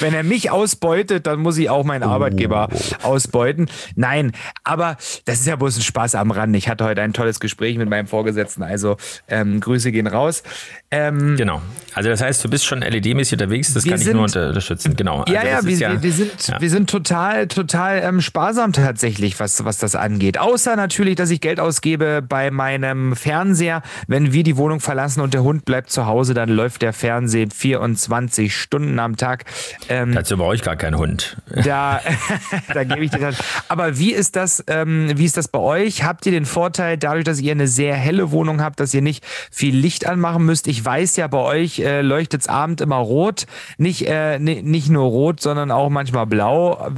Wenn 0.00 0.14
er 0.14 0.22
mich 0.22 0.50
ausbeutet, 0.50 1.26
dann 1.26 1.40
muss 1.40 1.58
ich 1.58 1.68
auch 1.68 1.84
meinen 1.84 2.04
Arbeitgeber 2.04 2.68
oh. 2.72 3.06
ausbeuten. 3.06 3.68
Nein, 3.96 4.32
aber 4.62 4.96
das 5.26 5.40
ist 5.40 5.46
ja 5.46 5.56
bloß 5.56 5.73
großen 5.74 5.82
Spaß 5.82 6.14
am 6.14 6.30
Rand. 6.30 6.54
Ich 6.54 6.68
hatte 6.68 6.84
heute 6.84 7.02
ein 7.02 7.12
tolles 7.12 7.40
Gespräch 7.40 7.76
mit 7.78 7.88
meinem 7.88 8.06
Vorgesetzten, 8.06 8.62
also 8.62 8.96
ähm, 9.28 9.60
Grüße 9.60 9.90
gehen 9.90 10.06
raus. 10.06 10.44
Ähm, 10.90 11.36
genau. 11.36 11.60
Also 11.94 12.10
das 12.10 12.20
heißt, 12.20 12.44
du 12.44 12.48
bist 12.48 12.64
schon 12.64 12.82
LED-mäßig 12.82 13.32
unterwegs, 13.32 13.74
das 13.74 13.84
kann 13.84 13.98
sind, 13.98 14.08
ich 14.08 14.14
nur 14.14 14.24
unterstützen. 14.24 14.94
Genau. 14.94 15.22
Also 15.22 15.32
ja, 15.32 15.44
ja 15.44 15.64
wir, 15.64 15.76
ja, 15.76 16.02
wir, 16.02 16.12
sind, 16.12 16.46
ja. 16.46 16.60
wir 16.60 16.70
sind 16.70 16.88
total, 16.88 17.48
total 17.48 18.02
ähm, 18.04 18.20
sparsam 18.20 18.72
tatsächlich, 18.72 19.40
was, 19.40 19.64
was 19.64 19.78
das 19.78 19.96
angeht. 19.96 20.38
Außer 20.38 20.76
natürlich, 20.76 21.16
dass 21.16 21.30
ich 21.30 21.40
Geld 21.40 21.58
ausgebe 21.58 22.22
bei 22.22 22.50
meinem 22.52 23.16
Fernseher. 23.16 23.82
Wenn 24.06 24.32
wir 24.32 24.44
die 24.44 24.56
Wohnung 24.56 24.78
verlassen 24.78 25.20
und 25.20 25.34
der 25.34 25.42
Hund 25.42 25.64
bleibt 25.64 25.90
zu 25.90 26.06
Hause, 26.06 26.34
dann 26.34 26.48
läuft 26.48 26.82
der 26.82 26.92
Fernseher 26.92 27.48
24 27.52 28.54
Stunden 28.54 29.00
am 29.00 29.16
Tag. 29.16 29.44
Ähm, 29.88 30.14
Dazu 30.14 30.36
brauche 30.36 30.54
ich 30.54 30.62
gar 30.62 30.76
keinen 30.76 30.98
Hund. 30.98 31.36
Da, 31.64 32.00
da 32.74 32.84
gebe 32.84 33.04
ich 33.04 33.10
dir 33.10 33.18
das. 33.18 33.36
Aber 33.68 33.98
wie 33.98 34.12
ist 34.12 34.36
das, 34.36 34.62
ähm, 34.68 35.10
wie 35.16 35.24
ist 35.24 35.36
das 35.36 35.48
bei 35.48 35.63
euch? 35.64 36.04
Habt 36.04 36.26
ihr 36.26 36.32
den 36.32 36.44
Vorteil, 36.44 36.96
dadurch, 36.98 37.24
dass 37.24 37.40
ihr 37.40 37.52
eine 37.52 37.66
sehr 37.66 37.94
helle 37.94 38.30
Wohnung 38.30 38.62
habt, 38.62 38.78
dass 38.80 38.94
ihr 38.94 39.02
nicht 39.02 39.24
viel 39.50 39.74
Licht 39.74 40.06
anmachen 40.06 40.44
müsst? 40.44 40.68
Ich 40.68 40.84
weiß 40.84 41.16
ja, 41.16 41.26
bei 41.26 41.38
euch 41.38 41.80
äh, 41.80 42.02
leuchtet 42.02 42.42
es 42.42 42.48
abend 42.48 42.80
immer 42.80 42.96
rot. 42.96 43.46
Nicht, 43.78 44.06
äh, 44.06 44.38
nicht 44.38 44.88
nur 44.90 45.04
rot, 45.04 45.40
sondern 45.40 45.70
auch 45.70 45.88
manchmal 45.88 46.26
blau. 46.26 46.90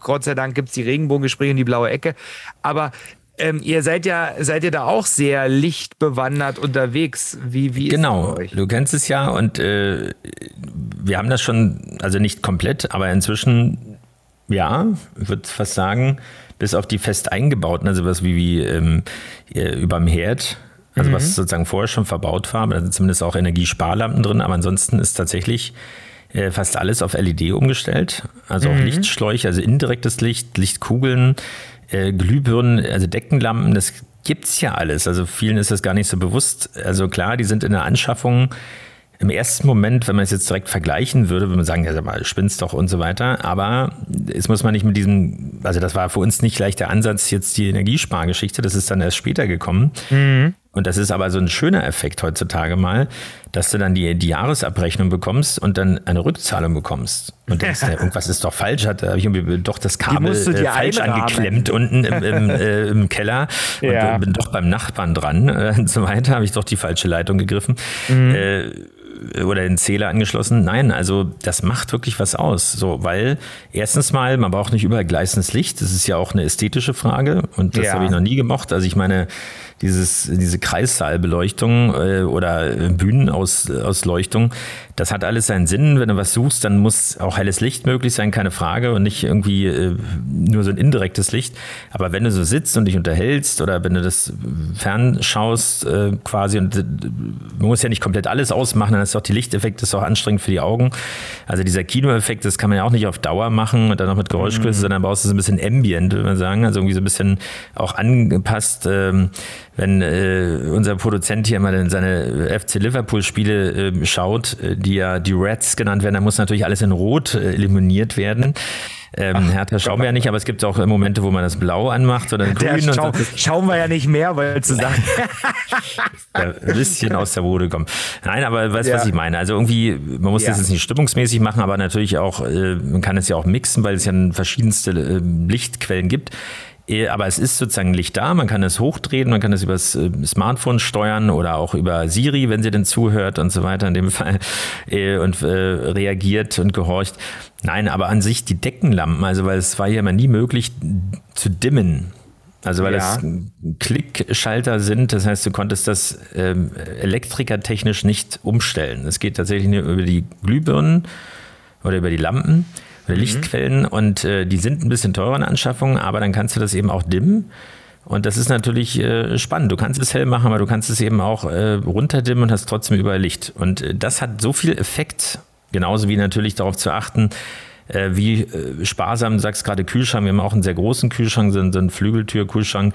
Gott 0.00 0.24
sei 0.24 0.34
Dank 0.34 0.54
gibt 0.54 0.68
es 0.68 0.74
die 0.74 0.82
Regenbogengespräche 0.82 1.50
und 1.50 1.56
die 1.56 1.64
blaue 1.64 1.90
Ecke. 1.90 2.14
Aber 2.62 2.92
ähm, 3.40 3.60
ihr 3.62 3.82
seid 3.82 4.06
ja, 4.06 4.34
seid 4.38 4.64
ihr 4.64 4.70
da 4.70 4.84
auch 4.84 5.06
sehr 5.06 5.48
lichtbewandert 5.48 6.58
unterwegs. 6.58 7.38
Wie, 7.42 7.74
wie 7.74 7.88
genau, 7.88 8.34
du 8.34 8.66
kennst 8.66 8.94
es 8.94 9.08
ja 9.08 9.28
und 9.28 9.58
äh, 9.58 10.12
wir 11.02 11.18
haben 11.18 11.30
das 11.30 11.40
schon, 11.40 11.98
also 12.02 12.18
nicht 12.18 12.42
komplett, 12.42 12.92
aber 12.92 13.10
inzwischen, 13.10 13.96
ja, 14.48 14.86
ich 15.20 15.28
würde 15.28 15.48
fast 15.48 15.74
sagen, 15.74 16.18
bis 16.60 16.74
auf 16.74 16.86
die 16.86 16.98
fest 16.98 17.32
eingebauten, 17.32 17.88
also 17.88 18.04
was 18.04 18.22
wie, 18.22 18.36
wie 18.36 18.60
ähm, 18.60 19.02
überm 19.52 20.06
Herd, 20.06 20.58
also 20.94 21.10
mhm. 21.10 21.14
was 21.14 21.34
sozusagen 21.34 21.66
vorher 21.66 21.88
schon 21.88 22.04
verbaut 22.04 22.52
war, 22.54 22.62
aber 22.62 22.74
da 22.74 22.82
sind 22.82 22.94
zumindest 22.94 23.24
auch 23.24 23.34
Energiesparlampen 23.34 24.22
drin, 24.22 24.40
aber 24.40 24.54
ansonsten 24.54 25.00
ist 25.00 25.14
tatsächlich 25.14 25.72
äh, 26.32 26.50
fast 26.50 26.76
alles 26.76 27.02
auf 27.02 27.14
LED 27.14 27.52
umgestellt. 27.52 28.22
Also 28.46 28.68
mhm. 28.68 28.76
auch 28.76 28.80
Lichtschläuche, 28.80 29.48
also 29.48 29.60
indirektes 29.60 30.20
Licht, 30.20 30.58
Lichtkugeln, 30.58 31.34
äh, 31.90 32.12
Glühbirnen, 32.12 32.84
also 32.84 33.06
Deckenlampen, 33.06 33.74
das 33.74 33.94
gibt's 34.24 34.60
ja 34.60 34.74
alles. 34.74 35.08
Also 35.08 35.24
vielen 35.26 35.56
ist 35.56 35.70
das 35.70 35.82
gar 35.82 35.94
nicht 35.94 36.08
so 36.08 36.18
bewusst. 36.18 36.70
Also 36.84 37.08
klar, 37.08 37.38
die 37.38 37.44
sind 37.44 37.64
in 37.64 37.72
der 37.72 37.84
Anschaffung 37.84 38.54
im 39.20 39.28
ersten 39.28 39.66
Moment, 39.66 40.08
wenn 40.08 40.16
man 40.16 40.22
es 40.22 40.30
jetzt 40.30 40.48
direkt 40.48 40.70
vergleichen 40.70 41.28
würde, 41.28 41.46
würde 41.46 41.56
man 41.56 41.64
sagen, 41.66 41.84
ja, 41.84 41.92
sag 41.92 42.04
mal, 42.04 42.24
spinnst 42.24 42.62
doch 42.62 42.72
und 42.72 42.88
so 42.88 42.98
weiter. 42.98 43.44
Aber 43.44 43.92
es 44.32 44.48
muss 44.48 44.62
man 44.62 44.72
nicht 44.72 44.84
mit 44.84 44.96
diesem, 44.96 45.49
also 45.62 45.80
das 45.80 45.94
war 45.94 46.08
für 46.08 46.20
uns 46.20 46.42
nicht 46.42 46.56
gleich 46.56 46.76
der 46.76 46.90
Ansatz, 46.90 47.30
jetzt 47.30 47.56
die 47.56 47.68
Energiespargeschichte, 47.68 48.62
das 48.62 48.74
ist 48.74 48.90
dann 48.90 49.00
erst 49.00 49.16
später 49.16 49.46
gekommen. 49.46 49.92
Mhm. 50.10 50.54
Und 50.72 50.86
das 50.86 50.96
ist 50.96 51.10
aber 51.10 51.30
so 51.30 51.38
ein 51.40 51.48
schöner 51.48 51.84
Effekt 51.84 52.22
heutzutage 52.22 52.76
mal, 52.76 53.08
dass 53.50 53.72
du 53.72 53.78
dann 53.78 53.92
die, 53.92 54.14
die 54.14 54.28
Jahresabrechnung 54.28 55.08
bekommst 55.08 55.58
und 55.58 55.76
dann 55.76 55.98
eine 56.06 56.24
Rückzahlung 56.24 56.74
bekommst. 56.74 57.34
Und 57.48 57.60
denkst, 57.60 57.82
ja, 57.82 57.90
irgendwas 57.98 58.28
ist 58.28 58.44
doch 58.44 58.52
falsch, 58.52 58.86
hat 58.86 59.02
habe 59.02 59.18
ich 59.18 59.24
irgendwie 59.24 59.58
doch 59.58 59.78
das 59.78 59.98
Kabel 59.98 60.30
äh, 60.30 60.64
falsch 60.64 61.00
einrahmen. 61.00 61.22
angeklemmt 61.22 61.70
unten 61.70 62.04
im, 62.04 62.22
im, 62.22 62.50
äh, 62.50 62.82
im 62.86 63.08
Keller 63.08 63.48
ja. 63.80 64.14
und 64.14 64.20
bin 64.20 64.32
doch 64.32 64.52
beim 64.52 64.68
Nachbarn 64.68 65.12
dran 65.12 65.48
äh, 65.48 65.74
und 65.76 65.90
so 65.90 66.02
weiter, 66.02 66.36
habe 66.36 66.44
ich 66.44 66.52
doch 66.52 66.64
die 66.64 66.76
falsche 66.76 67.08
Leitung 67.08 67.38
gegriffen. 67.38 67.74
Mhm. 68.08 68.34
Äh, 68.34 68.70
oder 69.44 69.62
den 69.62 69.78
Zähler 69.78 70.08
angeschlossen. 70.08 70.64
Nein, 70.64 70.90
also 70.92 71.24
das 71.42 71.62
macht 71.62 71.92
wirklich 71.92 72.18
was 72.18 72.34
aus. 72.34 72.72
So, 72.72 73.02
weil 73.02 73.38
erstens 73.72 74.12
mal, 74.12 74.36
man 74.36 74.50
braucht 74.50 74.72
nicht 74.72 74.84
überall 74.84 75.04
gleißendes 75.04 75.52
Licht. 75.52 75.80
Das 75.80 75.92
ist 75.92 76.06
ja 76.06 76.16
auch 76.16 76.32
eine 76.32 76.44
ästhetische 76.44 76.94
Frage 76.94 77.42
und 77.56 77.76
das 77.76 77.86
ja. 77.86 77.92
habe 77.94 78.04
ich 78.04 78.10
noch 78.10 78.20
nie 78.20 78.36
gemocht. 78.36 78.72
Also 78.72 78.86
ich 78.86 78.96
meine, 78.96 79.28
dieses, 79.82 80.30
diese 80.30 80.58
Kreissaalbeleuchtung 80.58 81.94
äh, 81.94 82.22
oder 82.22 82.68
Bühnenausleuchtung, 82.90 84.52
das 85.00 85.12
hat 85.12 85.24
alles 85.24 85.46
seinen 85.46 85.66
Sinn. 85.66 85.98
Wenn 85.98 86.08
du 86.10 86.16
was 86.16 86.34
suchst, 86.34 86.62
dann 86.64 86.76
muss 86.76 87.16
auch 87.16 87.38
helles 87.38 87.60
Licht 87.60 87.86
möglich 87.86 88.12
sein, 88.12 88.30
keine 88.30 88.50
Frage, 88.50 88.92
und 88.92 89.02
nicht 89.02 89.24
irgendwie 89.24 89.66
äh, 89.66 89.96
nur 90.28 90.62
so 90.62 90.70
ein 90.70 90.76
indirektes 90.76 91.32
Licht. 91.32 91.56
Aber 91.90 92.12
wenn 92.12 92.24
du 92.24 92.30
so 92.30 92.44
sitzt 92.44 92.76
und 92.76 92.84
dich 92.84 92.96
unterhältst 92.96 93.62
oder 93.62 93.82
wenn 93.82 93.94
du 93.94 94.02
das 94.02 94.32
fernschaust 94.74 95.86
äh, 95.86 96.12
quasi 96.22 96.58
und 96.58 96.76
äh, 96.76 96.84
man 97.58 97.68
muss 97.68 97.82
ja 97.82 97.88
nicht 97.88 98.02
komplett 98.02 98.26
alles 98.26 98.52
ausmachen, 98.52 98.92
dann 98.92 99.00
ist 99.00 99.16
auch 99.16 99.22
die 99.22 99.32
Lichteffekte 99.32 99.84
ist 99.84 99.94
auch 99.94 100.02
anstrengend 100.02 100.42
für 100.42 100.50
die 100.50 100.60
Augen. 100.60 100.90
Also 101.46 101.62
dieser 101.62 101.84
Kinoeffekt, 101.84 102.44
das 102.44 102.58
kann 102.58 102.68
man 102.68 102.76
ja 102.76 102.84
auch 102.84 102.90
nicht 102.90 103.06
auf 103.06 103.18
Dauer 103.18 103.48
machen 103.48 103.90
und 103.90 104.00
dann 104.00 104.06
noch 104.06 104.16
mit 104.16 104.28
Geräuschkulisse, 104.28 104.80
mhm. 104.80 104.82
sondern 104.82 105.02
brauchst 105.02 105.24
du 105.24 105.28
so 105.28 105.34
ein 105.34 105.38
bisschen 105.38 105.58
Ambient, 105.62 106.12
würde 106.12 106.24
man 106.26 106.36
sagen, 106.36 106.66
also 106.66 106.80
irgendwie 106.80 106.94
so 106.94 107.00
ein 107.00 107.04
bisschen 107.04 107.38
auch 107.74 107.94
angepasst. 107.94 108.86
Ähm, 108.86 109.30
wenn 109.76 110.02
äh, 110.02 110.68
unser 110.70 110.96
Produzent 110.96 111.46
hier 111.46 111.60
mal 111.60 111.74
in 111.74 111.90
seine 111.90 112.58
FC 112.58 112.74
Liverpool-Spiele 112.74 113.88
äh, 113.88 114.06
schaut, 114.06 114.60
äh, 114.62 114.76
die 114.76 114.94
ja 114.94 115.18
die 115.18 115.32
Reds 115.32 115.76
genannt 115.76 116.02
werden, 116.02 116.14
dann 116.14 116.24
muss 116.24 116.38
natürlich 116.38 116.64
alles 116.64 116.82
in 116.82 116.92
Rot 116.92 117.34
äh, 117.34 117.52
eliminiert 117.52 118.16
werden. 118.16 118.54
Ähm, 119.16 119.36
Ach, 119.36 119.52
Hertha 119.52 119.78
schauen 119.80 119.98
wir 119.98 120.06
ja 120.06 120.12
nicht, 120.12 120.28
aber 120.28 120.36
es 120.36 120.44
gibt 120.44 120.64
auch 120.64 120.84
Momente, 120.86 121.22
wo 121.24 121.32
man 121.32 121.42
das 121.42 121.56
Blau 121.56 121.88
anmacht 121.88 122.32
oder 122.32 122.46
grün. 122.46 122.80
Schau, 122.94 123.08
und 123.08 123.16
so. 123.16 123.24
Schauen 123.34 123.66
wir 123.66 123.76
ja 123.76 123.88
nicht 123.88 124.06
mehr, 124.06 124.36
weil 124.36 124.62
zu 124.62 124.76
sagen. 124.76 125.02
ein 126.32 126.54
bisschen 126.62 127.12
aus 127.16 127.34
der 127.34 127.42
Mode 127.42 127.68
kommen. 127.68 127.86
Nein, 128.24 128.44
aber 128.44 128.72
weißt 128.72 128.88
du, 128.88 128.92
ja. 128.92 128.98
was 128.98 129.06
ich 129.06 129.12
meine? 129.12 129.36
Also 129.36 129.54
irgendwie, 129.54 129.92
man 129.92 130.30
muss 130.30 130.44
ja. 130.44 130.50
das 130.50 130.58
jetzt 130.58 130.70
nicht 130.70 130.82
stimmungsmäßig 130.82 131.40
machen, 131.40 131.60
aber 131.60 131.76
natürlich 131.76 132.18
auch, 132.18 132.46
äh, 132.46 132.76
man 132.76 133.00
kann 133.00 133.16
es 133.16 133.28
ja 133.28 133.34
auch 133.34 133.46
mixen, 133.46 133.82
weil 133.82 133.96
es 133.96 134.04
ja 134.04 134.12
verschiedenste 134.30 134.92
äh, 134.92 135.20
Lichtquellen 135.48 136.08
gibt. 136.08 136.30
Äh, 136.88 137.08
aber 137.08 137.26
es 137.26 137.38
ist 137.38 137.58
sozusagen 137.58 137.94
Licht 137.94 138.16
da, 138.16 138.34
man 138.34 138.46
kann 138.46 138.62
es 138.62 138.80
hochdrehen, 138.80 139.30
man 139.30 139.40
kann 139.40 139.52
es 139.52 139.62
über 139.62 139.72
das 139.72 139.94
äh, 139.94 140.10
Smartphone 140.24 140.78
steuern 140.78 141.30
oder 141.30 141.56
auch 141.56 141.74
über 141.74 142.08
Siri, 142.08 142.48
wenn 142.48 142.62
sie 142.62 142.70
denn 142.70 142.84
zuhört 142.84 143.38
und 143.38 143.50
so 143.50 143.62
weiter 143.62 143.88
in 143.88 143.94
dem 143.94 144.10
Fall 144.10 144.38
äh, 144.88 145.18
und 145.18 145.42
reagiert 145.42 146.58
und 146.58 146.72
gehorcht. 146.72 147.14
Nein, 147.62 147.88
aber 147.88 148.08
an 148.08 148.22
sich 148.22 148.44
die 148.44 148.54
Deckenlampen, 148.54 149.24
also 149.24 149.44
weil 149.44 149.58
es 149.58 149.78
war 149.78 149.88
ja 149.88 150.00
immer 150.00 150.12
nie 150.12 150.28
möglich 150.28 150.72
zu 151.34 151.50
dimmen. 151.50 152.12
Also 152.64 152.84
weil 152.84 152.92
ja. 152.94 152.98
das 152.98 153.24
Klickschalter 153.78 154.80
sind, 154.80 155.12
das 155.12 155.26
heißt, 155.26 155.46
du 155.46 155.50
konntest 155.50 155.88
das 155.88 156.18
ähm, 156.34 156.72
elektrikertechnisch 157.00 158.04
nicht 158.04 158.40
umstellen. 158.42 159.06
Es 159.06 159.18
geht 159.18 159.36
tatsächlich 159.36 159.68
nur 159.68 159.82
über 159.82 160.02
die 160.02 160.24
Glühbirnen 160.44 161.04
oder 161.82 161.96
über 161.96 162.10
die 162.10 162.18
Lampen. 162.18 162.66
Lichtquellen 163.14 163.84
und 163.84 164.24
äh, 164.24 164.44
die 164.46 164.58
sind 164.58 164.82
ein 164.84 164.88
bisschen 164.88 165.14
teurer 165.14 165.36
in 165.36 165.42
Anschaffung, 165.42 165.98
aber 165.98 166.20
dann 166.20 166.32
kannst 166.32 166.56
du 166.56 166.60
das 166.60 166.74
eben 166.74 166.90
auch 166.90 167.02
dimmen. 167.02 167.50
Und 168.04 168.26
das 168.26 168.36
ist 168.36 168.48
natürlich 168.48 168.98
äh, 168.98 169.38
spannend. 169.38 169.70
Du 169.70 169.76
kannst 169.76 170.00
es 170.00 170.14
hell 170.14 170.26
machen, 170.26 170.46
aber 170.46 170.58
du 170.58 170.66
kannst 170.66 170.90
es 170.90 171.00
eben 171.00 171.20
auch 171.20 171.44
äh, 171.44 171.74
runterdimmen 171.74 172.44
und 172.44 172.52
hast 172.52 172.68
trotzdem 172.68 172.98
überall 172.98 173.20
Licht. 173.20 173.52
Und 173.54 173.82
äh, 173.82 173.94
das 173.94 174.20
hat 174.22 174.40
so 174.40 174.52
viel 174.52 174.76
Effekt, 174.76 175.38
genauso 175.70 176.08
wie 176.08 176.16
natürlich 176.16 176.54
darauf 176.54 176.76
zu 176.76 176.90
achten, 176.92 177.30
äh, 177.92 178.16
wie 178.16 178.42
äh, 178.42 178.84
sparsam, 178.84 179.34
du 179.34 179.38
sagst 179.40 179.64
gerade 179.64 179.84
Kühlschrank, 179.84 180.24
wir 180.24 180.30
haben 180.30 180.40
auch 180.40 180.52
einen 180.52 180.62
sehr 180.62 180.74
großen 180.74 181.08
Kühlschrank, 181.08 181.52
so, 181.52 181.72
so 181.72 181.78
einen 181.78 181.90
Flügeltür-Kühlschrank, 181.90 182.94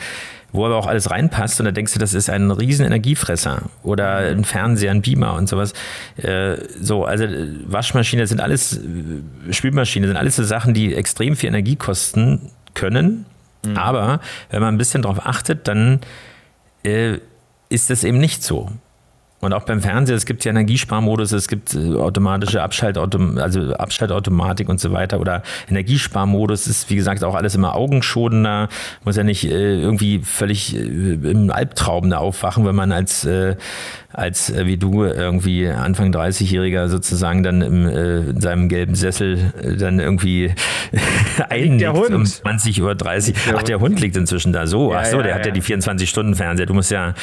wo 0.51 0.65
aber 0.65 0.77
auch 0.77 0.87
alles 0.87 1.11
reinpasst 1.11 1.59
und 1.59 1.65
da 1.65 1.71
denkst 1.71 1.93
du, 1.93 1.99
das 1.99 2.13
ist 2.13 2.29
ein 2.29 2.49
riesen 2.51 2.85
Energiefresser 2.85 3.63
oder 3.83 4.17
ein 4.17 4.45
Fernseher, 4.45 4.91
ein 4.91 5.01
Beamer 5.01 5.33
und 5.33 5.49
sowas. 5.49 5.73
Äh, 6.17 6.57
so, 6.79 7.05
also 7.05 7.25
Waschmaschine 7.65 8.25
sind 8.27 8.41
alles, 8.41 8.79
Spülmaschine 9.51 10.07
sind 10.07 10.17
alles 10.17 10.37
so 10.37 10.43
Sachen, 10.43 10.73
die 10.73 10.95
extrem 10.95 11.35
viel 11.35 11.49
Energie 11.49 11.75
kosten 11.75 12.51
können, 12.73 13.25
mhm. 13.65 13.77
aber 13.77 14.21
wenn 14.49 14.61
man 14.61 14.75
ein 14.75 14.77
bisschen 14.77 15.01
drauf 15.01 15.25
achtet, 15.25 15.67
dann 15.67 15.99
äh, 16.83 17.17
ist 17.69 17.89
das 17.89 18.03
eben 18.03 18.19
nicht 18.19 18.43
so. 18.43 18.71
Und 19.45 19.53
auch 19.53 19.63
beim 19.63 19.81
Fernseher, 19.81 20.15
es 20.15 20.25
gibt 20.25 20.43
ja 20.43 20.51
Energiesparmodus, 20.51 21.31
es 21.31 21.47
gibt 21.47 21.75
äh, 21.75 21.95
automatische 21.95 22.63
Abschaltautom 22.63 23.37
also 23.37 23.73
Abschaltautomatik 23.75 24.69
und 24.69 24.79
so 24.79 24.91
weiter 24.91 25.19
oder 25.19 25.43
Energiesparmodus 25.69 26.67
ist, 26.67 26.89
wie 26.89 26.95
gesagt, 26.95 27.23
auch 27.23 27.35
alles 27.35 27.55
immer 27.55 27.75
augenschonender, 27.75 28.69
muss 29.03 29.15
ja 29.15 29.23
nicht 29.23 29.45
äh, 29.45 29.79
irgendwie 29.79 30.19
völlig 30.19 30.75
äh, 30.75 30.79
im 30.79 31.51
Albtraum 31.51 32.09
da 32.09 32.17
aufwachen, 32.17 32.65
wenn 32.65 32.75
man 32.75 32.91
als 32.91 33.25
äh, 33.25 33.55
als 34.17 34.50
äh, 34.50 34.65
wie 34.65 34.77
du 34.77 35.03
irgendwie 35.03 35.67
Anfang 35.67 36.12
30-Jähriger 36.12 36.88
sozusagen 36.88 37.43
dann 37.43 37.62
im, 37.62 37.88
äh, 37.88 38.17
in 38.29 38.41
seinem 38.41 38.69
gelben 38.69 38.95
Sessel 38.95 39.53
äh, 39.62 39.75
dann 39.75 40.00
irgendwie 40.00 40.53
einnickt 41.50 41.88
um 41.89 42.24
20.30 42.24 42.81
Uhr. 42.81 43.57
Ach, 43.57 43.63
der 43.63 43.79
Hund 43.79 44.00
liegt 44.00 44.15
inzwischen 44.15 44.53
da 44.53 44.67
so. 44.67 44.91
Ja, 44.91 45.00
Ach 45.01 45.05
so, 45.05 45.17
ja, 45.17 45.24
der 45.24 45.31
ja. 45.31 45.38
hat 45.38 45.45
ja 45.45 45.51
die 45.51 45.62
24-Stunden-Fernseher. 45.62 46.65
Du 46.65 46.74
musst 46.74 46.91
ja 46.91 47.13